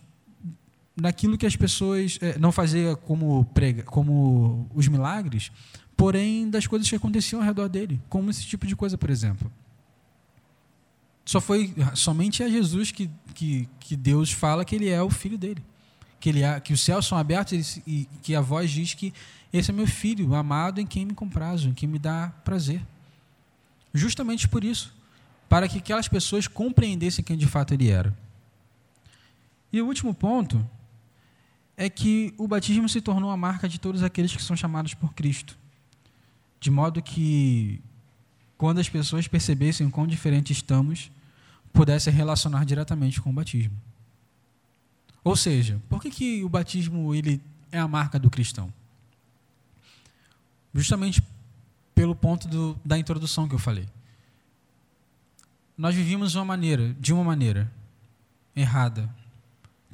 [0.97, 5.51] naquilo que as pessoas é, não faziam como prega, como os milagres,
[5.97, 9.51] porém das coisas que aconteciam ao redor dele, como esse tipo de coisa, por exemplo.
[11.25, 15.39] Só foi somente a Jesus que, que, que Deus fala que ele é o filho
[15.39, 15.64] dele,
[16.20, 19.12] que ele é, que os céus são abertos e que a voz diz que
[19.53, 22.85] esse é meu filho, amado em quem me comprazo, em quem me dá prazer.
[23.93, 24.93] Justamente por isso,
[25.49, 28.16] para que aquelas pessoas compreendessem quem de fato ele era.
[29.72, 30.68] E o último ponto
[31.77, 35.14] é que o batismo se tornou a marca de todos aqueles que são chamados por
[35.14, 35.57] Cristo.
[36.61, 37.81] De modo que,
[38.57, 41.11] quando as pessoas percebessem quão diferentes estamos,
[41.72, 43.76] pudessem relacionar diretamente com o batismo.
[45.22, 47.40] Ou seja, por que, que o batismo ele
[47.72, 48.72] é a marca do cristão?
[50.72, 51.22] Justamente
[51.94, 53.88] pelo ponto do, da introdução que eu falei.
[55.76, 57.70] Nós vivíamos de uma maneira, de uma maneira
[58.55, 59.09] errada.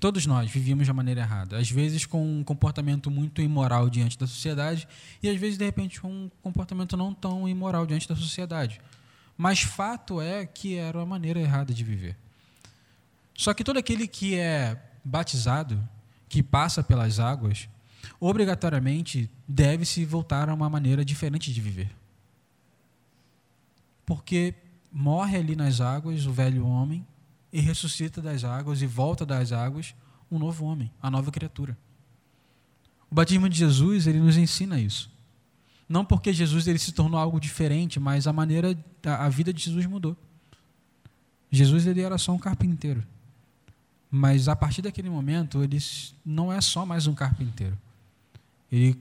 [0.01, 1.59] Todos nós vivíamos de maneira errada.
[1.59, 4.89] Às vezes com um comportamento muito imoral diante da sociedade
[5.23, 8.81] e às vezes de repente com um comportamento não tão imoral diante da sociedade.
[9.37, 12.17] Mas fato é que era uma maneira errada de viver.
[13.35, 15.87] Só que todo aquele que é batizado,
[16.31, 17.69] que passa pelas águas,
[18.19, 21.91] obrigatoriamente deve se voltar a uma maneira diferente de viver.
[24.07, 24.55] Porque
[24.91, 27.07] morre ali nas águas o velho homem
[27.53, 29.95] e ressuscita das águas e volta das águas
[30.31, 31.77] um novo homem, a nova criatura.
[33.11, 35.11] O batismo de Jesus, ele nos ensina isso.
[35.89, 39.85] Não porque Jesus ele se tornou algo diferente, mas a maneira, a, vida de Jesus
[39.87, 40.17] mudou.
[41.51, 43.05] Jesus ele era só um carpinteiro.
[44.09, 45.79] Mas a partir daquele momento, ele
[46.25, 47.77] não é só mais um carpinteiro.
[48.71, 48.97] Ele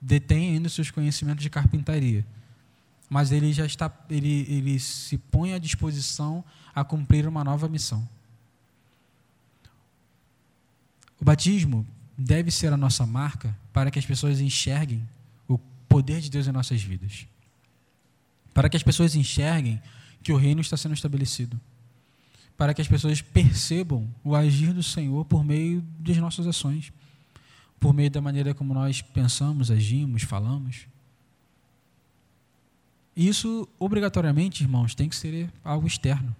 [0.00, 2.26] detém ainda seus conhecimentos de carpintaria.
[3.08, 6.44] Mas ele já está, ele, ele se põe à disposição
[6.74, 8.06] a cumprir uma nova missão.
[11.20, 15.06] O batismo deve ser a nossa marca para que as pessoas enxerguem
[15.48, 15.58] o
[15.88, 17.26] poder de Deus em nossas vidas.
[18.52, 19.80] Para que as pessoas enxerguem
[20.22, 21.60] que o reino está sendo estabelecido
[22.56, 26.92] para que as pessoas percebam o agir do Senhor por meio das nossas ações,
[27.80, 30.86] por meio da maneira como nós pensamos, agimos, falamos.
[33.16, 36.34] E isso, obrigatoriamente, irmãos, tem que ser algo externo.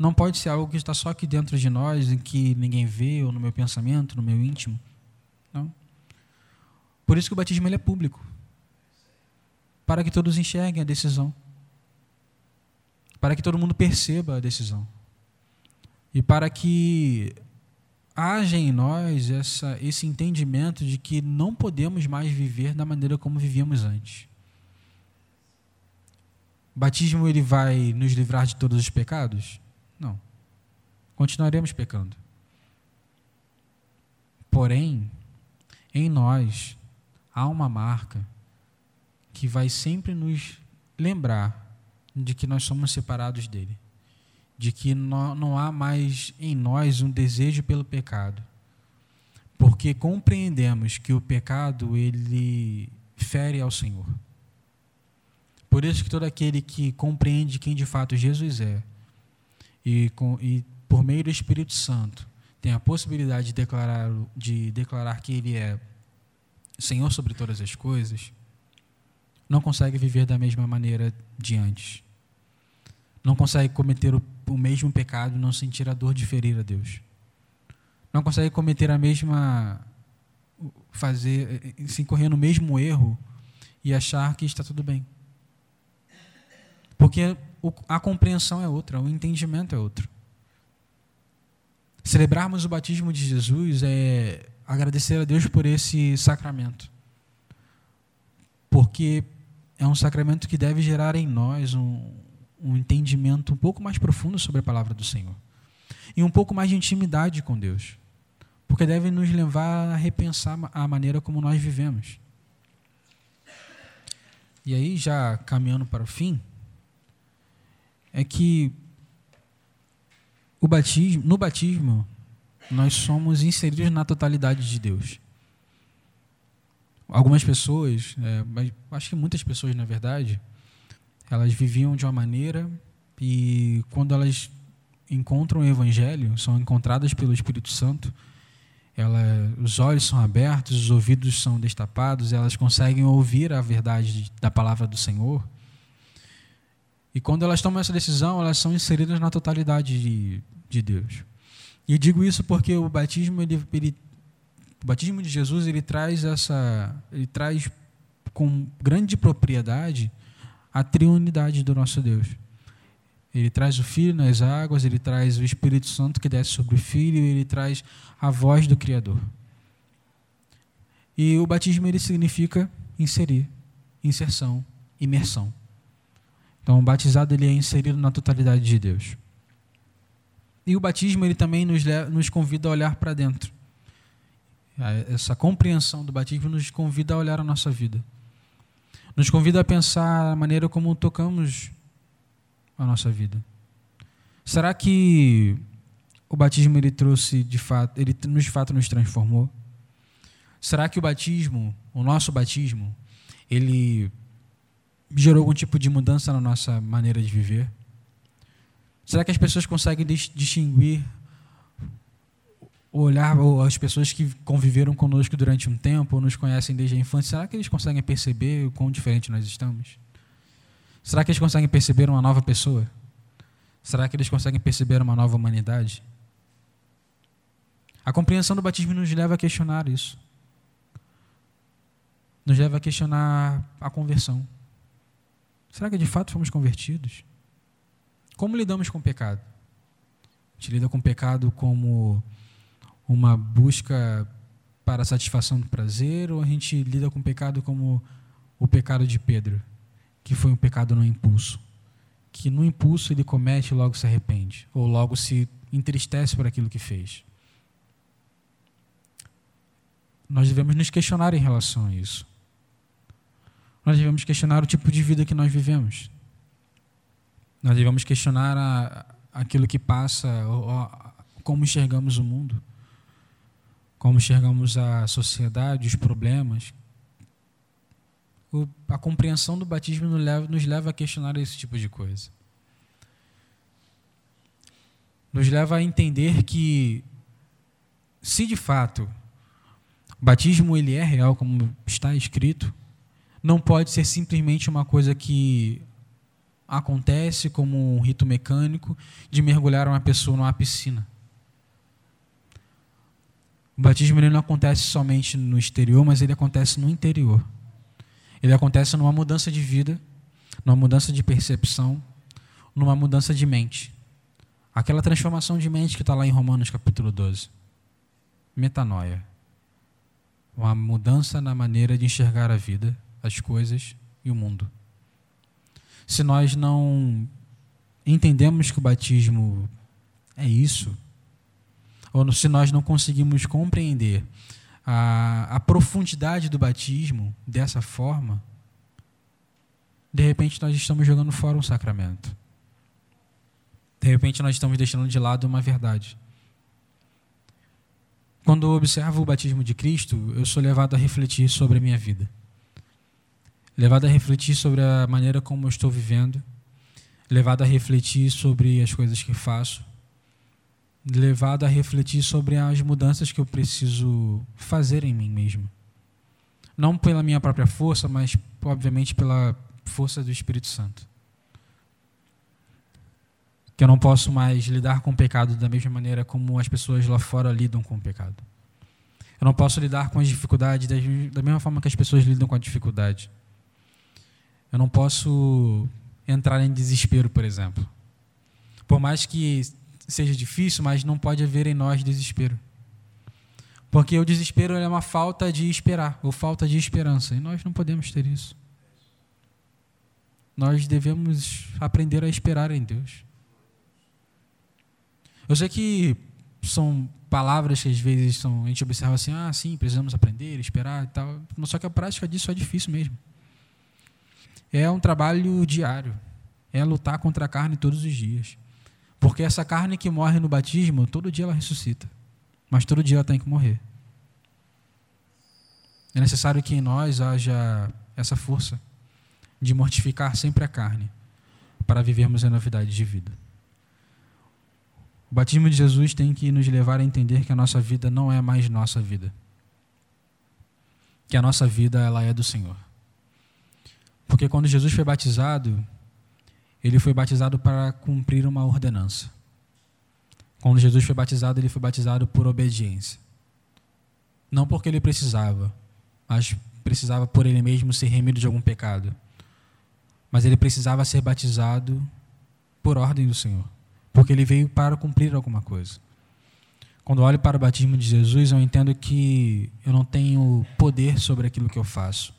[0.00, 3.22] Não pode ser algo que está só aqui dentro de nós, em que ninguém vê,
[3.22, 4.80] ou no meu pensamento, no meu íntimo.
[5.52, 5.72] Não.
[7.06, 8.26] Por isso que o batismo ele é público.
[9.86, 11.32] Para que todos enxerguem a decisão.
[13.20, 14.84] Para que todo mundo perceba a decisão
[16.12, 17.32] e para que
[18.14, 23.38] haja em nós essa, esse entendimento de que não podemos mais viver da maneira como
[23.38, 24.28] vivíamos antes.
[26.74, 29.60] O batismo ele vai nos livrar de todos os pecados?
[30.00, 30.18] Não.
[31.14, 32.16] Continuaremos pecando.
[34.50, 35.08] Porém,
[35.94, 36.76] em nós
[37.32, 38.26] há uma marca
[39.32, 40.58] que vai sempre nos
[40.98, 41.76] lembrar
[42.16, 43.78] de que nós somos separados dele
[44.60, 48.42] de que não, há mais em nós um desejo pelo pecado.
[49.56, 54.04] Porque compreendemos que o pecado ele fere ao Senhor.
[55.70, 58.82] Por isso que todo aquele que compreende quem de fato Jesus é
[59.84, 62.28] e, com, e por meio do Espírito Santo
[62.60, 65.78] tem a possibilidade de declarar, de declarar que Ele é
[66.78, 68.32] Senhor sobre todas as coisas,
[69.48, 72.02] não consegue viver da mesma maneira de antes.
[73.22, 77.00] Não consegue cometer o o mesmo pecado não sentir a dor de ferir a Deus.
[78.12, 79.80] Não consegue cometer a mesma
[80.90, 83.16] fazer se incorrer no mesmo erro
[83.82, 85.06] e achar que está tudo bem.
[86.98, 87.36] Porque
[87.88, 90.08] a compreensão é outra, o entendimento é outro.
[92.02, 96.90] Celebrarmos o batismo de Jesus é agradecer a Deus por esse sacramento.
[98.70, 99.24] Porque
[99.78, 102.00] é um sacramento que deve gerar em nós um,
[102.62, 105.34] um entendimento um pouco mais profundo sobre a palavra do Senhor.
[106.16, 107.98] E um pouco mais de intimidade com Deus.
[108.68, 112.20] Porque deve nos levar a repensar a maneira como nós vivemos.
[114.64, 116.40] E aí, já caminhando para o fim,
[118.20, 118.70] é que
[120.60, 122.06] o batismo, no batismo
[122.70, 125.18] nós somos inseridos na totalidade de Deus.
[127.08, 130.38] Algumas pessoas, é, mas acho que muitas pessoas, na verdade,
[131.30, 132.70] elas viviam de uma maneira
[133.18, 134.50] e quando elas
[135.10, 138.12] encontram o Evangelho, são encontradas pelo Espírito Santo,
[138.96, 144.50] ela, os olhos são abertos, os ouvidos são destapados, elas conseguem ouvir a verdade da
[144.50, 145.42] palavra do Senhor.
[147.14, 151.24] E quando elas tomam essa decisão, elas são inseridas na totalidade de, de Deus.
[151.86, 153.96] E digo isso porque o batismo, ele, ele,
[154.82, 157.68] o batismo de Jesus, ele traz essa, ele traz
[158.32, 160.10] com grande propriedade
[160.72, 162.28] a triunidade do nosso Deus.
[163.34, 166.78] Ele traz o Filho nas águas, ele traz o Espírito Santo que desce sobre o
[166.78, 167.82] Filho, ele traz
[168.20, 169.20] a voz do Criador.
[171.16, 173.48] E o batismo ele significa inserir,
[174.02, 174.64] inserção,
[175.00, 175.52] imersão.
[176.62, 179.16] Então, o batizado ele é inserido na totalidade de Deus.
[180.66, 183.52] E o batismo ele também nos, nos convida a olhar para dentro.
[185.08, 188.04] essa compreensão do batismo nos convida a olhar a nossa vida.
[189.16, 191.70] Nos convida a pensar a maneira como tocamos
[192.78, 193.42] a nossa vida.
[194.44, 195.56] Será que
[196.28, 199.50] o batismo ele trouxe de fato, ele de fato nos transformou?
[200.60, 202.94] Será que o batismo, o nosso batismo,
[203.50, 204.10] ele
[205.14, 207.70] gerou algum tipo de mudança na nossa maneira de viver?
[209.04, 211.04] Será que as pessoas conseguem distinguir
[212.92, 216.98] olhar ou as pessoas que conviveram conosco durante um tempo ou nos conhecem desde a
[216.98, 219.98] infância, será que eles conseguem perceber o quão diferente nós estamos?
[221.02, 222.90] Será que eles conseguem perceber uma nova pessoa?
[223.82, 226.02] Será que eles conseguem perceber uma nova humanidade?
[228.04, 230.18] A compreensão do batismo nos leva a questionar isso.
[232.44, 234.46] Nos leva a questionar a conversão.
[235.70, 237.24] Será que de fato fomos convertidos?
[238.36, 239.40] Como lidamos com o pecado?
[239.40, 242.22] A gente lida com o pecado como
[243.08, 244.28] uma busca
[244.84, 248.02] para a satisfação do prazer ou a gente lida com o pecado como
[248.58, 249.60] o pecado de Pedro,
[250.22, 251.58] que foi um pecado no impulso?
[252.32, 256.68] Que no impulso ele comete e logo se arrepende, ou logo se entristece por aquilo
[256.68, 257.24] que fez.
[260.28, 262.29] Nós devemos nos questionar em relação a isso.
[263.84, 266.10] Nós devemos questionar o tipo de vida que nós vivemos.
[267.62, 270.28] Nós devemos questionar a, aquilo que passa,
[271.42, 272.62] como enxergamos o mundo
[274.00, 276.72] como enxergamos a sociedade, os problemas.
[278.50, 282.30] O, a compreensão do batismo nos leva, nos leva a questionar esse tipo de coisa.
[285.30, 287.04] Nos leva a entender que,
[288.22, 289.02] se de fato
[290.18, 292.72] o batismo ele é real, como está escrito,
[293.42, 295.80] não pode ser simplesmente uma coisa que
[296.68, 298.96] acontece como um rito mecânico
[299.30, 301.06] de mergulhar uma pessoa numa piscina.
[303.76, 307.42] O batismo não acontece somente no exterior, mas ele acontece no interior.
[308.42, 310.00] Ele acontece numa mudança de vida,
[310.64, 312.02] numa mudança de percepção,
[312.76, 313.92] numa mudança de mente.
[314.74, 317.48] Aquela transformação de mente que está lá em Romanos capítulo 12.
[318.54, 319.24] Metanoia.
[320.56, 323.94] Uma mudança na maneira de enxergar a vida, as coisas
[324.24, 324.70] e o mundo.
[326.06, 327.28] Se nós não
[328.04, 329.68] entendemos que o batismo
[330.36, 330.96] é isso,
[332.12, 334.24] ou se nós não conseguimos compreender
[334.84, 338.42] a, a profundidade do batismo dessa forma,
[340.12, 342.34] de repente nós estamos jogando fora um sacramento.
[344.00, 346.18] De repente nós estamos deixando de lado uma verdade.
[348.44, 351.98] Quando eu observo o batismo de Cristo, eu sou levado a refletir sobre a minha
[351.98, 352.28] vida.
[353.80, 356.42] Levado a refletir sobre a maneira como eu estou vivendo.
[357.30, 359.82] Levado a refletir sobre as coisas que faço
[361.02, 365.66] levado a refletir sobre as mudanças que eu preciso fazer em mim mesmo.
[366.76, 369.56] Não pela minha própria força, mas obviamente pela
[369.86, 371.08] força do Espírito Santo.
[373.78, 377.06] Que eu não posso mais lidar com o pecado da mesma maneira como as pessoas
[377.06, 378.36] lá fora lidam com o pecado.
[379.40, 382.54] Eu não posso lidar com as dificuldades da mesma forma que as pessoas lidam com
[382.54, 383.30] a dificuldade.
[384.72, 385.88] Eu não posso
[386.26, 387.86] entrar em desespero, por exemplo.
[388.86, 389.62] Por mais que
[390.06, 392.58] seja difícil, mas não pode haver em nós desespero.
[393.90, 397.72] Porque o desespero é uma falta de esperar, ou falta de esperança, e nós não
[397.72, 398.56] podemos ter isso.
[400.56, 403.24] Nós devemos aprender a esperar em Deus.
[405.48, 406.16] Eu sei que
[406.62, 411.04] são palavras que às vezes são, a gente observa assim, ah, sim, precisamos aprender, esperar
[411.04, 411.40] e tal.
[411.64, 413.16] Só que a prática disso é difícil mesmo.
[414.72, 416.18] É um trabalho diário.
[416.72, 418.56] É lutar contra a carne todos os dias.
[419.18, 422.10] Porque essa carne que morre no batismo, todo dia ela ressuscita.
[422.70, 423.80] Mas todo dia ela tem que morrer.
[426.14, 428.80] É necessário que em nós haja essa força
[429.60, 431.10] de mortificar sempre a carne
[431.86, 433.32] para vivermos a novidade de vida.
[435.30, 438.32] O batismo de Jesus tem que nos levar a entender que a nossa vida não
[438.32, 439.32] é mais nossa vida.
[441.28, 442.76] Que a nossa vida ela é do Senhor.
[444.30, 445.84] Porque quando Jesus foi batizado,
[446.82, 449.28] ele foi batizado para cumprir uma ordenança.
[450.62, 453.18] Quando Jesus foi batizado, ele foi batizado por obediência.
[454.48, 455.74] Não porque ele precisava,
[456.28, 456.54] mas
[456.84, 459.12] precisava por ele mesmo ser remido de algum pecado.
[460.30, 462.00] Mas ele precisava ser batizado
[462.84, 463.64] por ordem do Senhor,
[464.12, 465.98] porque ele veio para cumprir alguma coisa.
[467.04, 471.48] Quando olho para o batismo de Jesus, eu entendo que eu não tenho poder sobre
[471.48, 472.32] aquilo que eu faço.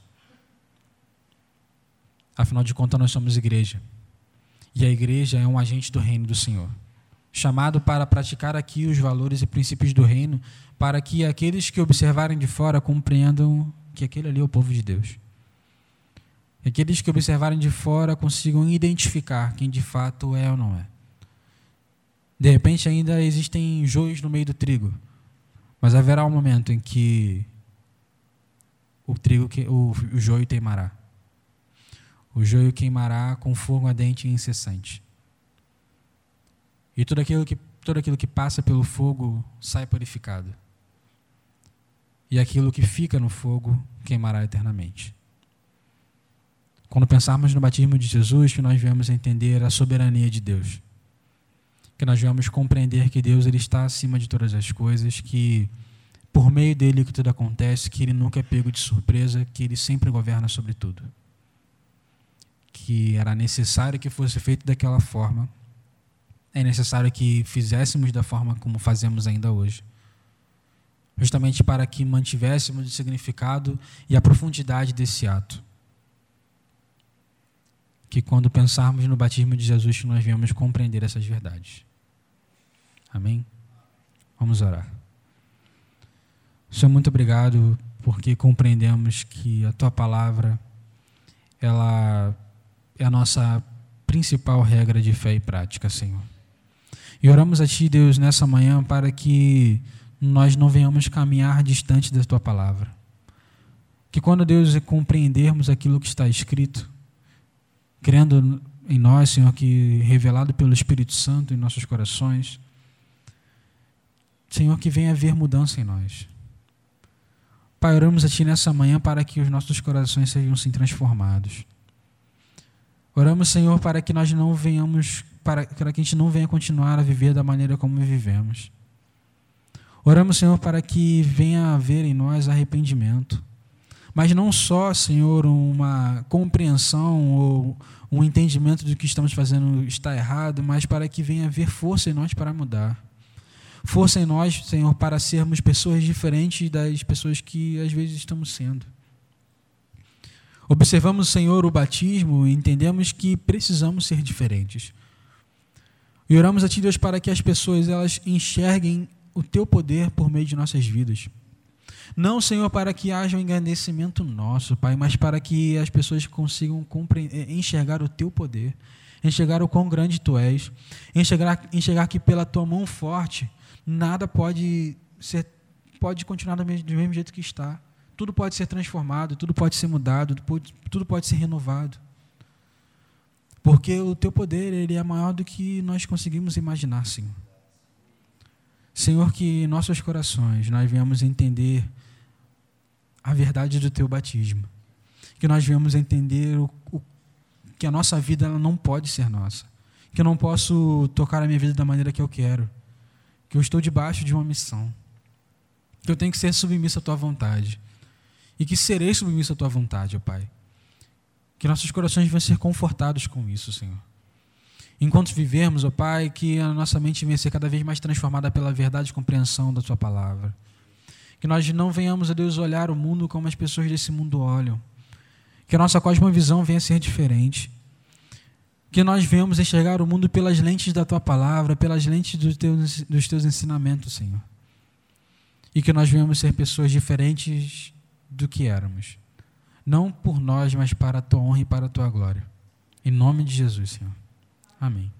[2.37, 3.81] Afinal de contas, nós somos igreja.
[4.73, 6.69] E a igreja é um agente do reino do Senhor.
[7.33, 10.41] chamado para praticar aqui os valores e princípios do reino,
[10.77, 14.81] para que aqueles que observarem de fora compreendam que aquele ali é o povo de
[14.81, 15.17] Deus.
[16.65, 20.85] Aqueles que observarem de fora consigam identificar quem de fato é ou não é.
[22.39, 24.93] De repente ainda existem joios no meio do trigo,
[25.79, 27.45] mas haverá um momento em que
[29.07, 30.91] o trigo, o, o joio queimará.
[32.33, 35.03] O joio queimará com fogo ardente e incessante.
[36.95, 40.53] E tudo aquilo que, tudo aquilo que passa pelo fogo sai purificado.
[42.29, 45.13] E aquilo que fica no fogo queimará eternamente.
[46.87, 50.81] Quando pensarmos no batismo de Jesus, que nós viemos entender a soberania de Deus.
[51.97, 55.69] Que nós viemos compreender que Deus ele está acima de todas as coisas, que
[56.33, 59.75] por meio dele que tudo acontece, que ele nunca é pego de surpresa, que ele
[59.75, 61.03] sempre governa sobre tudo.
[62.83, 65.47] Que era necessário que fosse feito daquela forma,
[66.53, 69.83] é necessário que fizéssemos da forma como fazemos ainda hoje.
[71.17, 73.79] Justamente para que mantivéssemos o significado
[74.09, 75.63] e a profundidade desse ato
[78.11, 81.85] que quando pensarmos no batismo de Jesus, nós venhamos compreender essas verdades.
[83.09, 83.45] Amém?
[84.37, 84.85] Vamos orar.
[86.69, 90.59] Senhor, muito obrigado porque compreendemos que a tua palavra
[91.61, 92.35] ela
[93.01, 93.63] é a nossa
[94.05, 96.21] principal regra de fé e prática, Senhor.
[97.21, 99.81] E oramos a Ti, Deus, nessa manhã para que
[100.19, 102.93] nós não venhamos caminhar distante da Tua palavra.
[104.11, 106.89] Que quando, Deus, compreendermos aquilo que está escrito,
[108.01, 112.59] crendo em nós, Senhor, que revelado pelo Espírito Santo em nossos corações,
[114.49, 116.27] Senhor, que venha haver mudança em nós.
[117.79, 121.65] Pai, oramos a Ti nessa manhã para que os nossos corações sejam sim transformados.
[123.15, 126.99] Oramos, Senhor, para que nós não venhamos, para, para que a gente não venha continuar
[126.99, 128.71] a viver da maneira como vivemos.
[130.03, 133.43] Oramos, Senhor, para que venha haver em nós arrependimento
[134.13, 137.77] mas não só, Senhor, uma compreensão ou
[138.11, 142.13] um entendimento do que estamos fazendo está errado, mas para que venha haver força em
[142.13, 143.01] nós para mudar.
[143.83, 148.85] Força em nós, Senhor, para sermos pessoas diferentes das pessoas que às vezes estamos sendo.
[150.71, 154.93] Observamos, Senhor, o batismo e entendemos que precisamos ser diferentes.
[156.29, 160.31] E oramos a Ti, Deus, para que as pessoas elas enxerguem o Teu poder por
[160.31, 161.27] meio de nossas vidas.
[162.15, 166.87] Não, Senhor, para que haja um engrandecimento nosso, Pai, mas para que as pessoas consigam
[167.15, 168.73] eh, enxergar o teu poder,
[169.21, 170.71] enxergar o quão grande tu és,
[171.13, 173.51] enxergar, enxergar que pela tua mão forte
[173.85, 175.45] nada pode ser
[175.99, 177.77] pode continuar do mesmo, do mesmo jeito que está.
[178.21, 180.35] Tudo pode ser transformado, tudo pode ser mudado,
[180.91, 181.97] tudo pode ser renovado.
[183.63, 187.33] Porque o teu poder ele é maior do que nós conseguimos imaginar, Senhor.
[188.93, 191.83] Senhor, que em nossos corações nós venhamos entender
[193.23, 194.69] a verdade do teu batismo.
[195.39, 197.01] Que nós venhamos entender o, o,
[197.79, 199.65] que a nossa vida ela não pode ser nossa.
[200.13, 202.69] Que eu não posso tocar a minha vida da maneira que eu quero.
[203.49, 204.93] Que eu estou debaixo de uma missão.
[206.03, 207.81] Que eu tenho que ser submisso à tua vontade.
[208.61, 210.47] E que serei submisso à tua vontade, ó Pai.
[211.57, 213.97] Que nossos corações venham ser confortados com isso, Senhor.
[214.99, 218.71] Enquanto vivermos, ó Pai, que a nossa mente venha ser cada vez mais transformada pela
[218.71, 220.55] verdade e compreensão da Tua palavra.
[221.39, 224.79] Que nós não venhamos, a Deus, olhar o mundo como as pessoas desse mundo olham.
[225.67, 227.71] Que a nossa cosmovisão venha a ser diferente.
[228.91, 233.43] Que nós venhamos enxergar o mundo pelas lentes da Tua palavra, pelas lentes dos Teus,
[233.43, 234.39] ensinamentos, Senhor.
[235.73, 237.91] E que nós venhamos ser pessoas diferentes
[238.31, 239.19] do que éramos.
[239.85, 242.43] Não por nós, mas para a Tua honra e para a Tua glória.
[243.03, 244.13] Em nome de Jesus, Senhor.
[244.79, 245.11] Amém.